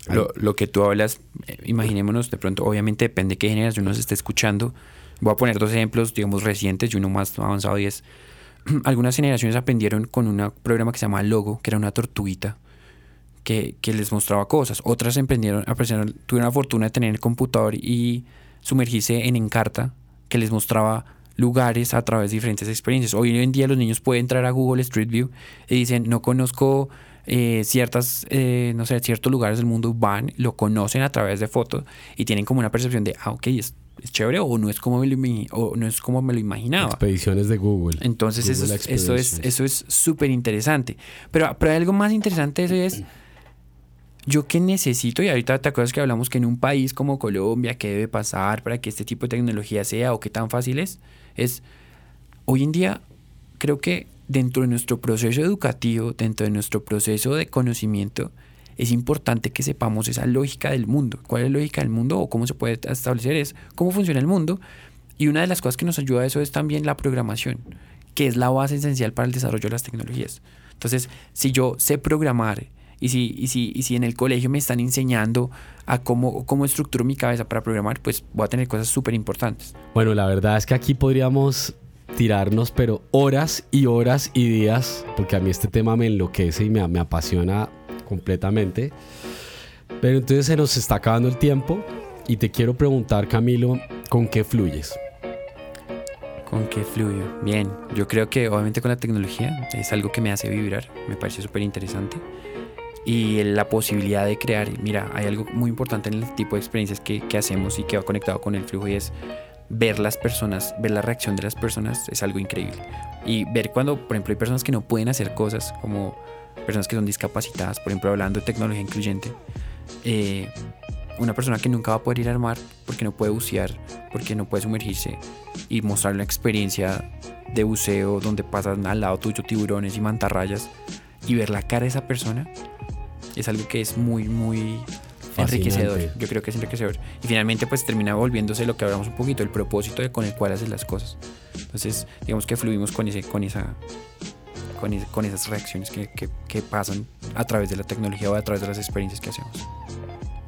Lo, 0.08 0.30
lo, 0.36 0.54
que 0.54 0.66
tú 0.66 0.84
hablas, 0.84 1.20
eh, 1.46 1.58
imaginémonos 1.64 2.30
de 2.30 2.38
pronto, 2.38 2.64
obviamente 2.64 3.06
depende 3.06 3.34
de 3.34 3.38
qué 3.38 3.48
generación 3.48 3.84
nos 3.84 3.98
esté 3.98 4.14
escuchando. 4.14 4.72
Voy 5.20 5.32
a 5.32 5.36
poner 5.36 5.58
dos 5.58 5.72
ejemplos, 5.72 6.14
digamos, 6.14 6.44
recientes 6.44 6.94
y 6.94 6.96
uno 6.96 7.08
más 7.10 7.36
avanzado 7.38 7.76
y 7.78 7.86
es, 7.86 8.04
algunas 8.84 9.16
generaciones 9.16 9.56
aprendieron 9.56 10.06
con 10.06 10.26
un 10.26 10.52
programa 10.62 10.92
que 10.92 10.98
se 10.98 11.04
llama 11.04 11.22
Logo, 11.22 11.60
que 11.60 11.70
era 11.70 11.76
una 11.76 11.90
tortuguita 11.90 12.56
que, 13.46 13.76
que 13.80 13.94
les 13.94 14.10
mostraba 14.10 14.48
cosas. 14.48 14.80
Otras 14.82 15.16
emprendieron, 15.16 15.62
aprendieron, 15.68 16.16
tuvieron 16.26 16.46
la 16.46 16.52
fortuna 16.52 16.86
de 16.86 16.90
tener 16.90 17.10
el 17.10 17.20
computador 17.20 17.76
y 17.76 18.24
sumergirse 18.58 19.28
en 19.28 19.36
Encarta, 19.36 19.94
que 20.28 20.36
les 20.36 20.50
mostraba 20.50 21.04
lugares 21.36 21.94
a 21.94 22.02
través 22.02 22.32
de 22.32 22.38
diferentes 22.38 22.66
experiencias. 22.66 23.14
Hoy 23.14 23.38
en 23.38 23.52
día 23.52 23.68
los 23.68 23.78
niños 23.78 24.00
pueden 24.00 24.22
entrar 24.22 24.44
a 24.46 24.50
Google 24.50 24.82
Street 24.82 25.06
View 25.06 25.30
y 25.68 25.76
dicen, 25.76 26.08
no 26.08 26.22
conozco 26.22 26.88
eh, 27.26 27.62
ciertas, 27.64 28.26
eh, 28.30 28.72
no 28.74 28.84
sé, 28.84 28.98
ciertos 28.98 29.30
lugares 29.30 29.58
del 29.58 29.66
mundo, 29.66 29.94
van, 29.94 30.32
lo 30.38 30.56
conocen 30.56 31.02
a 31.02 31.12
través 31.12 31.38
de 31.38 31.46
fotos 31.46 31.84
y 32.16 32.24
tienen 32.24 32.44
como 32.44 32.58
una 32.58 32.72
percepción 32.72 33.04
de, 33.04 33.14
ah, 33.20 33.30
ok, 33.30 33.46
es, 33.46 33.76
chévere 34.10 34.40
o 34.40 34.58
no 34.58 34.70
es 34.70 34.80
como 34.80 34.98
me 34.98 35.06
lo, 35.06 35.16
o 35.52 35.76
no 35.76 35.86
es 35.86 36.00
como 36.00 36.20
me 36.20 36.32
lo 36.32 36.40
imaginaba. 36.40 36.88
Expediciones 36.88 37.46
de 37.46 37.58
Google. 37.58 37.98
Entonces 38.00 38.48
eso, 38.48 38.64
eso, 38.74 39.14
es 39.14 39.38
eso 39.44 39.64
es 39.64 39.84
súper 39.86 40.32
interesante. 40.32 40.96
Pero, 41.30 41.56
pero 41.60 41.72
algo 41.72 41.92
más 41.92 42.10
interesante 42.10 42.64
eso 42.64 42.74
es 42.74 43.04
yo 44.26 44.46
qué 44.48 44.58
necesito, 44.58 45.22
y 45.22 45.28
ahorita 45.28 45.60
te 45.60 45.68
acuerdas 45.68 45.92
que 45.92 46.00
hablamos 46.00 46.28
que 46.28 46.38
en 46.38 46.44
un 46.44 46.58
país 46.58 46.92
como 46.92 47.18
Colombia, 47.18 47.78
¿qué 47.78 47.88
debe 47.88 48.08
pasar 48.08 48.62
para 48.62 48.78
que 48.78 48.88
este 48.88 49.04
tipo 49.04 49.26
de 49.26 49.30
tecnología 49.30 49.84
sea 49.84 50.12
o 50.12 50.20
qué 50.20 50.30
tan 50.30 50.50
fácil 50.50 50.80
es? 50.80 50.98
Es, 51.36 51.62
hoy 52.44 52.64
en 52.64 52.72
día, 52.72 53.00
creo 53.58 53.78
que 53.78 54.08
dentro 54.26 54.62
de 54.62 54.68
nuestro 54.68 55.00
proceso 55.00 55.40
educativo, 55.40 56.12
dentro 56.12 56.44
de 56.44 56.50
nuestro 56.50 56.84
proceso 56.84 57.36
de 57.36 57.46
conocimiento, 57.46 58.32
es 58.76 58.90
importante 58.90 59.52
que 59.52 59.62
sepamos 59.62 60.08
esa 60.08 60.26
lógica 60.26 60.70
del 60.70 60.86
mundo. 60.88 61.20
¿Cuál 61.26 61.42
es 61.42 61.50
la 61.50 61.58
lógica 61.58 61.80
del 61.80 61.90
mundo 61.90 62.18
o 62.18 62.28
cómo 62.28 62.46
se 62.46 62.54
puede 62.54 62.80
establecer? 62.82 63.36
Es 63.36 63.54
cómo 63.76 63.92
funciona 63.92 64.20
el 64.20 64.26
mundo. 64.26 64.60
Y 65.18 65.28
una 65.28 65.40
de 65.40 65.46
las 65.46 65.62
cosas 65.62 65.76
que 65.76 65.86
nos 65.86 65.98
ayuda 65.98 66.22
a 66.22 66.26
eso 66.26 66.40
es 66.40 66.50
también 66.50 66.84
la 66.84 66.96
programación, 66.96 67.58
que 68.14 68.26
es 68.26 68.36
la 68.36 68.50
base 68.50 68.74
esencial 68.74 69.12
para 69.12 69.26
el 69.26 69.32
desarrollo 69.32 69.62
de 69.62 69.70
las 69.70 69.82
tecnologías. 69.84 70.42
Entonces, 70.72 71.08
si 71.32 71.52
yo 71.52 71.76
sé 71.78 71.96
programar 71.96 72.66
y 73.00 73.08
si, 73.08 73.34
y 73.36 73.48
si, 73.48 73.72
y 73.74 73.82
si 73.82 73.96
en 73.96 74.04
el 74.04 74.14
colegio 74.14 74.48
me 74.48 74.58
están 74.58 74.80
enseñando 74.80 75.50
a 75.84 76.02
cómo, 76.02 76.46
cómo 76.46 76.64
estructuro 76.64 77.04
mi 77.04 77.16
cabeza 77.16 77.48
para 77.48 77.62
programar, 77.62 78.00
pues 78.00 78.24
voy 78.32 78.44
a 78.44 78.48
tener 78.48 78.68
cosas 78.68 78.88
súper 78.88 79.14
importantes. 79.14 79.74
Bueno, 79.94 80.14
la 80.14 80.26
verdad 80.26 80.56
es 80.56 80.66
que 80.66 80.74
aquí 80.74 80.94
podríamos 80.94 81.74
tirarnos, 82.16 82.70
pero 82.70 83.02
horas 83.10 83.66
y 83.70 83.86
horas 83.86 84.30
y 84.32 84.48
días, 84.48 85.04
porque 85.16 85.36
a 85.36 85.40
mí 85.40 85.50
este 85.50 85.68
tema 85.68 85.96
me 85.96 86.06
enloquece 86.06 86.64
y 86.64 86.70
me, 86.70 86.86
me 86.88 86.98
apasiona 86.98 87.68
completamente. 88.08 88.92
Pero 90.00 90.18
entonces 90.18 90.46
se 90.46 90.56
nos 90.56 90.76
está 90.76 90.96
acabando 90.96 91.28
el 91.28 91.36
tiempo 91.36 91.84
y 92.26 92.36
te 92.38 92.50
quiero 92.50 92.74
preguntar, 92.74 93.28
Camilo, 93.28 93.78
¿con 94.08 94.26
qué 94.26 94.42
fluyes? 94.42 94.94
¿Con 96.48 96.66
qué 96.68 96.82
fluyo? 96.82 97.24
Bien, 97.42 97.68
yo 97.94 98.08
creo 98.08 98.30
que 98.30 98.48
obviamente 98.48 98.80
con 98.80 98.88
la 98.88 98.96
tecnología 98.96 99.68
es 99.74 99.92
algo 99.92 100.10
que 100.12 100.20
me 100.20 100.32
hace 100.32 100.48
vibrar, 100.48 100.88
me 101.08 101.16
parece 101.16 101.42
súper 101.42 101.62
interesante 101.62 102.16
y 103.06 103.42
la 103.44 103.68
posibilidad 103.68 104.26
de 104.26 104.36
crear. 104.36 104.68
Mira, 104.82 105.10
hay 105.14 105.26
algo 105.26 105.46
muy 105.54 105.70
importante 105.70 106.10
en 106.10 106.16
el 106.16 106.34
tipo 106.34 106.56
de 106.56 106.60
experiencias 106.60 107.00
que, 107.00 107.20
que, 107.20 107.38
hacemos 107.38 107.78
y 107.78 107.84
que 107.84 107.96
va 107.96 108.02
conectado 108.02 108.40
con 108.40 108.54
el 108.56 108.64
flujo 108.64 108.88
y 108.88 108.94
es 108.94 109.12
ver 109.68 110.00
las 110.00 110.16
personas, 110.16 110.74
ver 110.80 110.90
la 110.90 111.02
reacción 111.02 111.36
de 111.36 111.44
las 111.44 111.54
personas 111.54 112.08
es 112.08 112.22
algo 112.22 112.40
increíble. 112.40 112.82
Y 113.24 113.44
ver 113.44 113.70
cuando, 113.70 113.96
por 113.96 114.16
ejemplo, 114.16 114.32
hay 114.32 114.36
personas 114.36 114.64
que 114.64 114.72
no 114.72 114.80
pueden 114.82 115.08
hacer 115.08 115.34
cosas, 115.34 115.72
como 115.80 116.16
personas 116.66 116.88
que 116.88 116.96
son 116.96 117.06
discapacitadas, 117.06 117.78
por 117.78 117.92
ejemplo, 117.92 118.10
hablando 118.10 118.40
de 118.40 118.46
tecnología 118.46 118.82
incluyente, 118.82 119.32
eh, 120.04 120.48
una 121.18 121.32
persona 121.32 121.58
que 121.58 121.68
nunca 121.68 121.92
va 121.92 121.98
a 121.98 122.02
poder 122.02 122.18
ir 122.18 122.28
al 122.28 122.38
mar 122.38 122.58
porque 122.84 123.04
no 123.04 123.12
puede 123.12 123.30
bucear, 123.30 123.70
porque 124.12 124.34
no 124.34 124.48
puede 124.48 124.62
sumergirse 124.62 125.18
y 125.68 125.80
mostrar 125.82 126.14
una 126.14 126.24
experiencia 126.24 127.10
de 127.54 127.64
buceo 127.64 128.20
donde 128.20 128.42
pasan 128.42 128.86
al 128.86 129.00
lado 129.00 129.18
tuyo 129.18 129.42
tiburones 129.44 129.96
y 129.96 130.00
mantarrayas 130.00 130.68
y 131.26 131.34
ver 131.34 131.50
la 131.50 131.62
cara 131.62 131.82
de 131.82 131.88
esa 131.88 132.06
persona 132.06 132.46
es 133.36 133.48
algo 133.48 133.68
que 133.68 133.80
es 133.80 133.96
muy, 133.96 134.24
muy 134.28 134.80
enriquecedor. 135.36 136.00
Yo 136.18 136.28
creo 136.28 136.42
que 136.42 136.50
es 136.50 136.56
enriquecedor. 136.56 136.96
Y 137.22 137.28
finalmente 137.28 137.66
pues 137.66 137.84
termina 137.84 138.14
volviéndose 138.14 138.66
lo 138.66 138.76
que 138.76 138.84
hablamos 138.84 139.08
un 139.08 139.14
poquito, 139.14 139.42
el 139.42 139.50
propósito 139.50 140.02
de 140.02 140.10
con 140.10 140.24
el 140.24 140.34
cual 140.34 140.52
haces 140.52 140.68
las 140.68 140.84
cosas. 140.84 141.16
Entonces, 141.54 142.06
digamos 142.22 142.46
que 142.46 142.56
fluimos 142.56 142.92
con 142.92 143.08
ese, 143.08 143.22
con 143.22 143.44
esa, 143.44 143.74
con, 144.80 145.24
esas 145.24 145.48
reacciones 145.48 145.90
que, 145.90 146.08
que, 146.48 146.62
pasan 146.62 147.06
a 147.34 147.44
través 147.44 147.70
de 147.70 147.76
la 147.76 147.84
tecnología 147.84 148.30
o 148.30 148.34
a 148.34 148.42
través 148.42 148.62
de 148.62 148.68
las 148.68 148.78
experiencias 148.78 149.20
que 149.20 149.30
hacemos. 149.30 149.52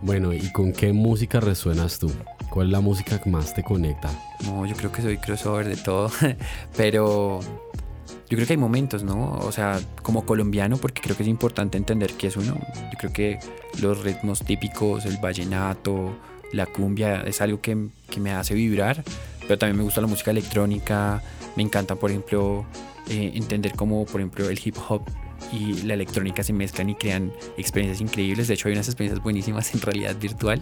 Bueno, 0.00 0.32
¿y 0.32 0.52
con 0.52 0.72
qué 0.72 0.92
música 0.92 1.40
resuenas 1.40 1.98
tú? 1.98 2.10
¿Cuál 2.50 2.68
es 2.68 2.72
la 2.72 2.80
música 2.80 3.20
que 3.20 3.28
más 3.28 3.52
te 3.52 3.62
conecta? 3.62 4.10
No, 4.44 4.64
yo 4.64 4.76
creo 4.76 4.92
que 4.92 5.02
soy 5.02 5.18
crossover 5.18 5.68
de 5.68 5.76
todo, 5.76 6.10
pero 6.76 7.40
yo 8.28 8.36
creo 8.36 8.46
que 8.46 8.52
hay 8.52 8.58
momentos, 8.58 9.02
¿no? 9.04 9.38
O 9.38 9.52
sea, 9.52 9.80
como 10.02 10.26
colombiano, 10.26 10.76
porque 10.76 11.00
creo 11.00 11.16
que 11.16 11.22
es 11.22 11.28
importante 11.28 11.78
entender 11.78 12.12
qué 12.12 12.26
es 12.26 12.36
uno. 12.36 12.58
Yo 12.74 12.98
creo 12.98 13.12
que 13.12 13.38
los 13.80 14.02
ritmos 14.02 14.40
típicos, 14.40 15.06
el 15.06 15.16
vallenato, 15.16 16.14
la 16.52 16.66
cumbia, 16.66 17.22
es 17.22 17.40
algo 17.40 17.62
que, 17.62 17.88
que 18.10 18.20
me 18.20 18.32
hace 18.32 18.52
vibrar, 18.52 19.02
pero 19.40 19.58
también 19.58 19.78
me 19.78 19.82
gusta 19.82 20.02
la 20.02 20.08
música 20.08 20.30
electrónica, 20.30 21.22
me 21.56 21.62
encanta, 21.62 21.94
por 21.94 22.10
ejemplo, 22.10 22.66
eh, 23.08 23.32
entender 23.34 23.72
cómo, 23.74 24.04
por 24.04 24.20
ejemplo, 24.20 24.50
el 24.50 24.60
hip 24.62 24.76
hop 24.88 25.02
y 25.50 25.82
la 25.84 25.94
electrónica 25.94 26.42
se 26.42 26.52
mezclan 26.52 26.90
y 26.90 26.94
crean 26.96 27.32
experiencias 27.56 28.02
increíbles. 28.02 28.48
De 28.48 28.54
hecho, 28.54 28.68
hay 28.68 28.74
unas 28.74 28.88
experiencias 28.88 29.22
buenísimas 29.22 29.72
en 29.72 29.80
realidad 29.80 30.14
virtual 30.20 30.60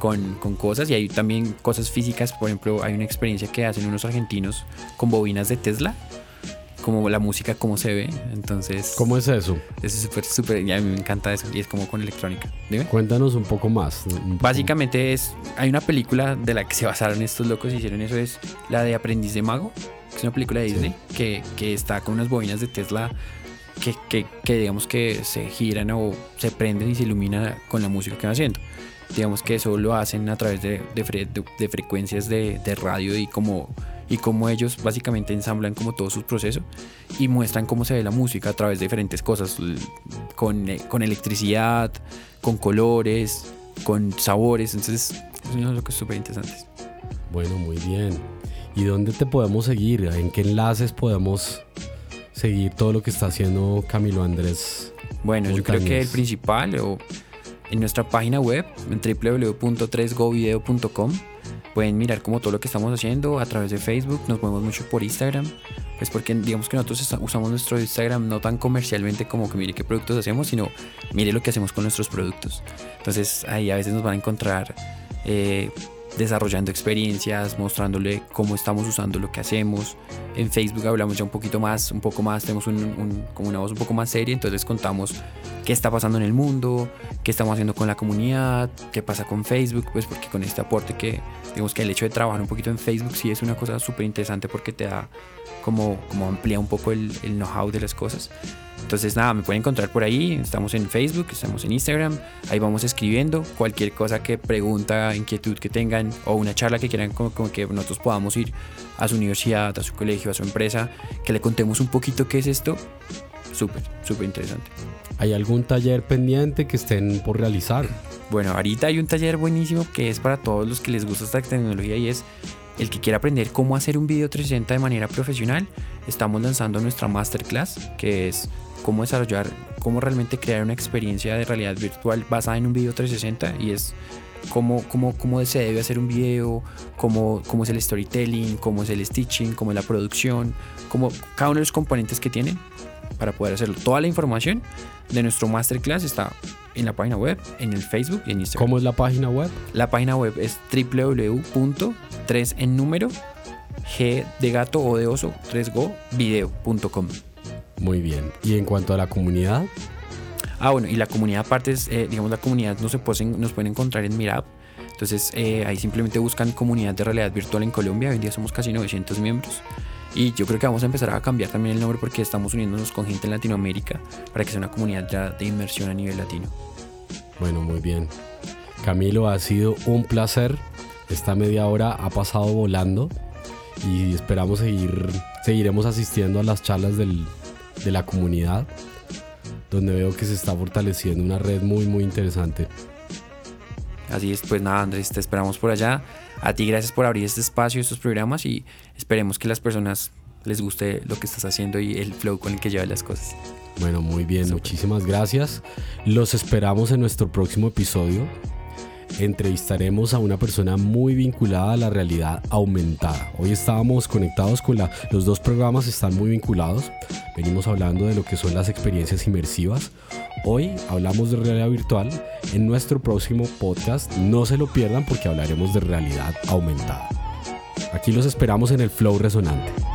con, 0.00 0.34
con, 0.40 0.56
cosas 0.56 0.90
y 0.90 0.94
hay 0.94 1.08
también 1.08 1.54
cosas 1.62 1.90
físicas. 1.90 2.32
Por 2.32 2.48
ejemplo, 2.48 2.82
hay 2.82 2.94
una 2.94 3.04
experiencia 3.04 3.46
que 3.52 3.66
hacen 3.66 3.86
unos 3.86 4.04
argentinos 4.04 4.64
con 4.96 5.10
bobinas 5.10 5.48
de 5.48 5.56
Tesla 5.56 5.94
como 6.82 7.08
la 7.08 7.18
música, 7.18 7.54
cómo 7.54 7.76
se 7.76 7.94
ve. 7.94 8.10
Entonces. 8.32 8.94
¿Cómo 8.96 9.16
es 9.16 9.28
eso? 9.28 9.58
Es 9.82 9.92
súper, 9.94 10.24
súper. 10.24 10.62
Y 10.62 10.72
a 10.72 10.80
mí 10.80 10.90
me 10.90 10.98
encanta 10.98 11.32
eso. 11.32 11.46
Y 11.52 11.60
es 11.60 11.66
como 11.66 11.86
con 11.88 12.02
electrónica. 12.02 12.52
Dime. 12.70 12.84
Cuéntanos 12.84 13.34
un 13.34 13.44
poco 13.44 13.68
más. 13.68 14.04
Básicamente 14.40 15.12
es. 15.12 15.34
Hay 15.56 15.68
una 15.68 15.80
película 15.80 16.36
de 16.36 16.54
la 16.54 16.64
que 16.64 16.74
se 16.74 16.86
basaron 16.86 17.22
estos 17.22 17.46
locos 17.46 17.72
y 17.72 17.76
hicieron 17.76 18.00
eso. 18.00 18.16
Es 18.16 18.38
la 18.68 18.82
de 18.82 18.94
Aprendiz 18.94 19.34
de 19.34 19.42
Mago. 19.42 19.72
es 20.14 20.22
una 20.22 20.32
película 20.32 20.60
de 20.60 20.66
Disney 20.66 20.94
que, 21.16 21.42
que, 21.56 21.74
está 21.74 22.00
con 22.00 22.14
unas 22.14 22.28
bobinas 22.28 22.60
de 22.60 22.68
Tesla. 22.68 23.10
Que, 23.82 23.94
que, 24.08 24.26
que, 24.42 24.58
digamos 24.58 24.88
que 24.88 25.22
se 25.22 25.48
giran 25.50 25.92
o 25.92 26.12
se 26.36 26.50
prenden 26.50 26.90
y 26.90 26.96
se 26.96 27.04
iluminan 27.04 27.54
con 27.68 27.80
la 27.80 27.88
música 27.88 28.18
que 28.18 28.26
van 28.26 28.32
haciendo 28.32 28.58
digamos 29.14 29.42
que 29.42 29.54
eso 29.54 29.76
lo 29.76 29.94
hacen 29.94 30.28
a 30.28 30.36
través 30.36 30.62
de, 30.62 30.82
de, 30.94 31.28
de 31.58 31.68
frecuencias 31.68 32.28
de, 32.28 32.60
radio 32.80 33.16
y 33.16 33.26
como 33.26 33.74
y 34.08 34.16
cómo 34.16 34.48
ellos 34.48 34.82
básicamente 34.82 35.32
ensamblan 35.32 35.74
como 35.74 35.94
todo 35.94 36.10
su 36.10 36.22
proceso 36.22 36.60
y 37.18 37.28
muestran 37.28 37.66
cómo 37.66 37.84
se 37.84 37.94
ve 37.94 38.02
la 38.02 38.10
música 38.10 38.50
a 38.50 38.52
través 38.52 38.78
de 38.78 38.86
diferentes 38.86 39.22
cosas, 39.22 39.56
con, 40.34 40.68
eh, 40.68 40.80
con 40.88 41.02
electricidad, 41.02 41.92
con 42.40 42.56
colores, 42.56 43.52
con 43.84 44.12
sabores, 44.12 44.74
entonces 44.74 45.22
es 45.48 45.56
lo 45.56 45.82
que 45.82 45.92
es 45.92 45.98
súper 45.98 46.16
interesante. 46.16 46.52
Bueno, 47.32 47.56
muy 47.58 47.78
bien. 47.78 48.18
¿Y 48.74 48.84
dónde 48.84 49.12
te 49.12 49.26
podemos 49.26 49.66
seguir? 49.66 50.04
¿En 50.04 50.30
qué 50.30 50.40
enlaces 50.42 50.92
podemos 50.92 51.62
seguir 52.32 52.72
todo 52.74 52.92
lo 52.92 53.02
que 53.02 53.10
está 53.10 53.26
haciendo 53.26 53.84
Camilo 53.88 54.22
Andrés? 54.22 54.92
Bueno, 55.24 55.50
yo 55.50 55.64
creo 55.64 55.84
que 55.84 56.00
el 56.00 56.08
principal 56.08 56.78
o 56.78 56.98
en 57.70 57.80
nuestra 57.80 58.08
página 58.08 58.40
web 58.40 58.64
en 58.90 59.00
www.3govideo.com 59.00 61.12
pueden 61.78 61.96
mirar 61.96 62.22
como 62.22 62.40
todo 62.40 62.50
lo 62.50 62.58
que 62.58 62.66
estamos 62.66 62.92
haciendo 62.92 63.38
a 63.38 63.46
través 63.46 63.70
de 63.70 63.78
Facebook, 63.78 64.20
nos 64.26 64.42
movemos 64.42 64.64
mucho 64.64 64.84
por 64.90 65.04
Instagram, 65.04 65.48
pues 65.96 66.10
porque 66.10 66.34
digamos 66.34 66.68
que 66.68 66.76
nosotros 66.76 67.16
usamos 67.20 67.50
nuestro 67.50 67.78
Instagram 67.78 68.26
no 68.26 68.40
tan 68.40 68.58
comercialmente 68.58 69.28
como 69.28 69.48
que 69.48 69.56
mire 69.56 69.72
qué 69.74 69.84
productos 69.84 70.16
hacemos, 70.16 70.48
sino 70.48 70.72
mire 71.12 71.32
lo 71.32 71.40
que 71.40 71.50
hacemos 71.50 71.72
con 71.72 71.84
nuestros 71.84 72.08
productos. 72.08 72.64
Entonces 72.96 73.44
ahí 73.48 73.70
a 73.70 73.76
veces 73.76 73.92
nos 73.92 74.02
van 74.02 74.14
a 74.14 74.16
encontrar 74.16 74.74
eh, 75.24 75.70
desarrollando 76.18 76.70
experiencias, 76.70 77.58
mostrándole 77.58 78.22
cómo 78.32 78.54
estamos 78.54 78.86
usando 78.86 79.18
lo 79.18 79.32
que 79.32 79.40
hacemos. 79.40 79.96
En 80.36 80.50
Facebook 80.50 80.86
hablamos 80.86 81.16
ya 81.16 81.24
un 81.24 81.30
poquito 81.30 81.60
más, 81.60 81.90
un 81.92 82.00
poco 82.00 82.22
más, 82.22 82.42
tenemos 82.42 82.66
un, 82.66 83.24
como 83.34 83.48
una 83.48 83.60
voz 83.60 83.70
un 83.70 83.78
poco 83.78 83.94
más 83.94 84.10
seria, 84.10 84.34
entonces 84.34 84.64
contamos 84.64 85.14
qué 85.64 85.72
está 85.72 85.90
pasando 85.90 86.18
en 86.18 86.24
el 86.24 86.32
mundo, 86.32 86.88
qué 87.22 87.30
estamos 87.30 87.52
haciendo 87.52 87.74
con 87.74 87.86
la 87.86 87.94
comunidad, 87.94 88.70
qué 88.92 89.02
pasa 89.02 89.24
con 89.24 89.44
Facebook, 89.44 89.86
pues 89.92 90.06
porque 90.06 90.28
con 90.28 90.42
este 90.42 90.60
aporte 90.60 90.94
que, 90.94 91.20
digamos 91.50 91.72
que 91.72 91.82
el 91.82 91.90
hecho 91.90 92.04
de 92.04 92.10
trabajar 92.10 92.40
un 92.40 92.48
poquito 92.48 92.70
en 92.70 92.78
Facebook 92.78 93.16
sí 93.16 93.30
es 93.30 93.42
una 93.42 93.56
cosa 93.56 93.78
súper 93.78 94.04
interesante 94.04 94.48
porque 94.48 94.72
te 94.72 94.84
da 94.84 95.08
como, 95.62 96.00
como 96.08 96.26
amplía 96.28 96.58
un 96.58 96.66
poco 96.66 96.92
el, 96.92 97.12
el 97.22 97.36
know-how 97.36 97.70
de 97.70 97.80
las 97.80 97.94
cosas. 97.94 98.30
Entonces 98.82 99.16
nada, 99.16 99.34
me 99.34 99.42
pueden 99.42 99.60
encontrar 99.60 99.92
por 99.92 100.02
ahí, 100.02 100.38
estamos 100.40 100.72
en 100.72 100.88
Facebook, 100.88 101.26
estamos 101.32 101.64
en 101.64 101.72
Instagram, 101.72 102.18
ahí 102.50 102.58
vamos 102.58 102.84
escribiendo 102.84 103.42
cualquier 103.58 103.92
cosa 103.92 104.22
que 104.22 104.38
pregunta, 104.38 105.14
inquietud 105.14 105.58
que 105.58 105.68
tengan 105.68 106.10
o 106.24 106.34
una 106.34 106.54
charla 106.54 106.78
que 106.78 106.88
quieran 106.88 107.10
como, 107.10 107.32
que 107.52 107.66
nosotros 107.66 107.98
podamos 107.98 108.36
ir 108.36 108.52
a 108.96 109.06
su 109.06 109.16
universidad, 109.16 109.78
a 109.78 109.82
su 109.82 109.92
colegio, 109.94 110.30
a 110.30 110.34
su 110.34 110.42
empresa, 110.42 110.90
que 111.24 111.32
le 111.32 111.40
contemos 111.40 111.80
un 111.80 111.88
poquito 111.88 112.28
qué 112.28 112.38
es 112.38 112.46
esto, 112.46 112.76
súper, 113.52 113.82
súper 114.02 114.24
interesante. 114.24 114.70
¿Hay 115.18 115.32
algún 115.32 115.64
taller 115.64 116.06
pendiente 116.06 116.66
que 116.66 116.76
estén 116.76 117.20
por 117.20 117.38
realizar? 117.38 117.86
Bueno, 118.30 118.52
ahorita 118.52 118.86
hay 118.86 118.98
un 118.98 119.06
taller 119.06 119.36
buenísimo 119.36 119.86
que 119.92 120.08
es 120.08 120.20
para 120.20 120.36
todos 120.38 120.66
los 120.66 120.80
que 120.80 120.92
les 120.92 121.04
gusta 121.04 121.24
esta 121.24 121.42
tecnología 121.42 121.96
y 121.96 122.08
es 122.08 122.24
el 122.78 122.90
que 122.90 123.00
quiera 123.00 123.18
aprender 123.18 123.50
cómo 123.50 123.76
hacer 123.76 123.98
un 123.98 124.06
video 124.06 124.28
360 124.30 124.74
de 124.74 124.80
manera 124.80 125.08
profesional. 125.08 125.66
Estamos 126.06 126.40
lanzando 126.40 126.80
nuestra 126.80 127.08
masterclass 127.08 127.90
que 127.98 128.28
es 128.28 128.48
cómo 128.82 129.02
desarrollar, 129.02 129.48
cómo 129.80 130.00
realmente 130.00 130.38
crear 130.38 130.62
una 130.62 130.72
experiencia 130.72 131.34
de 131.34 131.44
realidad 131.44 131.76
virtual 131.76 132.24
basada 132.28 132.56
en 132.56 132.66
un 132.66 132.72
video 132.72 132.92
360 132.92 133.62
y 133.62 133.72
es 133.72 133.94
cómo, 134.48 134.82
cómo, 134.84 135.16
cómo 135.16 135.44
se 135.44 135.58
debe 135.58 135.80
hacer 135.80 135.98
un 135.98 136.08
video, 136.08 136.62
cómo, 136.96 137.42
cómo 137.46 137.64
es 137.64 137.70
el 137.70 137.80
storytelling, 137.80 138.56
cómo 138.56 138.82
es 138.82 138.90
el 138.90 139.04
stitching, 139.04 139.54
cómo 139.54 139.72
es 139.72 139.74
la 139.74 139.82
producción, 139.82 140.54
cómo 140.88 141.10
cada 141.36 141.50
uno 141.50 141.56
de 141.56 141.62
los 141.62 141.72
componentes 141.72 142.20
que 142.20 142.30
tienen 142.30 142.58
para 143.18 143.32
poder 143.32 143.54
hacerlo. 143.54 143.74
Toda 143.82 144.00
la 144.00 144.06
información 144.06 144.62
de 145.10 145.22
nuestro 145.22 145.48
masterclass 145.48 146.04
está 146.04 146.32
en 146.74 146.84
la 146.84 146.92
página 146.92 147.16
web, 147.16 147.38
en 147.58 147.72
el 147.72 147.82
Facebook 147.82 148.22
y 148.26 148.32
en 148.32 148.40
Instagram. 148.40 148.66
¿Cómo 148.66 148.78
es 148.78 148.84
la 148.84 148.92
página 148.92 149.28
web? 149.28 149.50
La 149.72 149.90
página 149.90 150.16
web 150.16 150.34
es 150.38 150.58
www.3 150.72 152.54
en 152.58 152.76
número 152.76 153.08
g 153.96 154.24
de 154.38 154.50
gato 154.50 154.80
o 154.80 154.96
de 154.96 155.06
oso 155.06 155.32
3go 155.52 155.94
video.com. 156.12 157.08
Muy 157.80 158.00
bien. 158.00 158.32
¿Y 158.42 158.58
en 158.58 158.64
cuanto 158.64 158.94
a 158.94 158.96
la 158.96 159.06
comunidad? 159.06 159.64
Ah, 160.60 160.70
bueno, 160.70 160.88
y 160.88 160.96
la 160.96 161.06
comunidad 161.06 161.40
aparte 161.46 161.70
es, 161.70 161.88
eh, 161.88 162.08
digamos, 162.10 162.30
la 162.30 162.36
comunidad 162.36 162.78
nos, 162.80 162.90
se 162.90 162.98
pueden, 162.98 163.40
nos 163.40 163.52
pueden 163.52 163.70
encontrar 163.70 164.04
en 164.04 164.16
Mirab. 164.16 164.44
Entonces 164.90 165.30
eh, 165.34 165.64
ahí 165.64 165.76
simplemente 165.76 166.18
buscan 166.18 166.50
comunidad 166.50 166.94
de 166.94 167.04
realidad 167.04 167.32
virtual 167.32 167.62
en 167.62 167.70
Colombia. 167.70 168.08
Hoy 168.08 168.16
en 168.16 168.20
día 168.20 168.32
somos 168.32 168.50
casi 168.50 168.72
900 168.72 169.20
miembros. 169.20 169.62
Y 170.14 170.32
yo 170.32 170.46
creo 170.46 170.58
que 170.58 170.66
vamos 170.66 170.82
a 170.82 170.86
empezar 170.86 171.10
a 171.10 171.20
cambiar 171.20 171.50
también 171.50 171.76
el 171.76 171.80
nombre 171.80 171.98
porque 171.98 172.22
estamos 172.22 172.54
uniéndonos 172.54 172.92
con 172.92 173.06
gente 173.06 173.26
en 173.26 173.32
Latinoamérica 173.32 174.00
para 174.32 174.44
que 174.44 174.50
sea 174.50 174.58
una 174.58 174.70
comunidad 174.70 175.08
ya 175.08 175.30
de 175.30 175.44
inmersión 175.44 175.90
a 175.90 175.94
nivel 175.94 176.16
latino. 176.16 176.48
Bueno, 177.38 177.60
muy 177.60 177.80
bien. 177.80 178.08
Camilo, 178.84 179.28
ha 179.28 179.38
sido 179.38 179.74
un 179.86 180.04
placer. 180.04 180.56
Esta 181.08 181.34
media 181.34 181.66
hora 181.66 181.92
ha 181.92 182.10
pasado 182.10 182.46
volando 182.46 183.08
y 183.86 184.14
esperamos 184.14 184.58
seguir, 184.58 185.08
seguiremos 185.44 185.86
asistiendo 185.86 186.40
a 186.40 186.42
las 186.42 186.62
charlas 186.62 186.96
del, 186.96 187.26
de 187.84 187.90
la 187.90 188.04
comunidad, 188.04 188.66
donde 189.70 189.94
veo 189.94 190.14
que 190.14 190.26
se 190.26 190.34
está 190.34 190.54
fortaleciendo 190.54 191.22
una 191.22 191.38
red 191.38 191.62
muy, 191.62 191.86
muy 191.86 192.02
interesante. 192.02 192.66
Así 194.10 194.32
es, 194.32 194.42
pues 194.42 194.62
nada, 194.62 194.82
Andrés, 194.82 195.10
te 195.10 195.20
esperamos 195.20 195.58
por 195.58 195.70
allá. 195.70 196.02
A 196.40 196.52
ti, 196.54 196.66
gracias 196.66 196.92
por 196.92 197.06
abrir 197.06 197.24
este 197.24 197.40
espacio, 197.40 197.80
estos 197.80 197.98
programas 197.98 198.46
y 198.46 198.64
esperemos 198.96 199.38
que 199.38 199.48
las 199.48 199.60
personas 199.60 200.12
les 200.44 200.60
guste 200.60 201.02
lo 201.06 201.18
que 201.18 201.26
estás 201.26 201.44
haciendo 201.44 201.78
y 201.78 201.98
el 201.98 202.14
flow 202.14 202.38
con 202.38 202.52
el 202.52 202.60
que 202.60 202.70
llevas 202.70 202.88
las 202.88 203.02
cosas. 203.02 203.34
Bueno, 203.80 204.00
muy 204.02 204.24
bien, 204.24 204.50
muchísimas 204.50 205.04
gracias. 205.04 205.62
Los 206.04 206.34
esperamos 206.34 206.90
en 206.90 207.00
nuestro 207.00 207.30
próximo 207.30 207.68
episodio 207.68 208.26
entrevistaremos 209.18 210.14
a 210.14 210.18
una 210.18 210.36
persona 210.36 210.76
muy 210.76 211.14
vinculada 211.14 211.72
a 211.72 211.76
la 211.76 211.90
realidad 211.90 212.42
aumentada. 212.50 213.32
Hoy 213.38 213.52
estábamos 213.52 214.08
conectados 214.08 214.62
con 214.62 214.76
la, 214.76 214.90
los 215.10 215.24
dos 215.24 215.40
programas, 215.40 215.86
están 215.86 216.14
muy 216.14 216.30
vinculados. 216.30 216.90
Venimos 217.36 217.66
hablando 217.66 218.06
de 218.06 218.14
lo 218.14 218.24
que 218.24 218.36
son 218.36 218.54
las 218.54 218.68
experiencias 218.68 219.26
inmersivas. 219.26 219.90
Hoy 220.44 220.72
hablamos 220.88 221.30
de 221.30 221.38
realidad 221.38 221.70
virtual. 221.70 222.08
En 222.52 222.66
nuestro 222.66 223.00
próximo 223.00 223.44
podcast 223.58 224.16
no 224.16 224.46
se 224.46 224.56
lo 224.56 224.66
pierdan 224.66 225.04
porque 225.06 225.28
hablaremos 225.28 225.74
de 225.74 225.80
realidad 225.80 226.34
aumentada. 226.48 227.08
Aquí 227.92 228.12
los 228.12 228.26
esperamos 228.26 228.70
en 228.70 228.80
el 228.80 228.90
Flow 228.90 229.18
Resonante. 229.18 229.87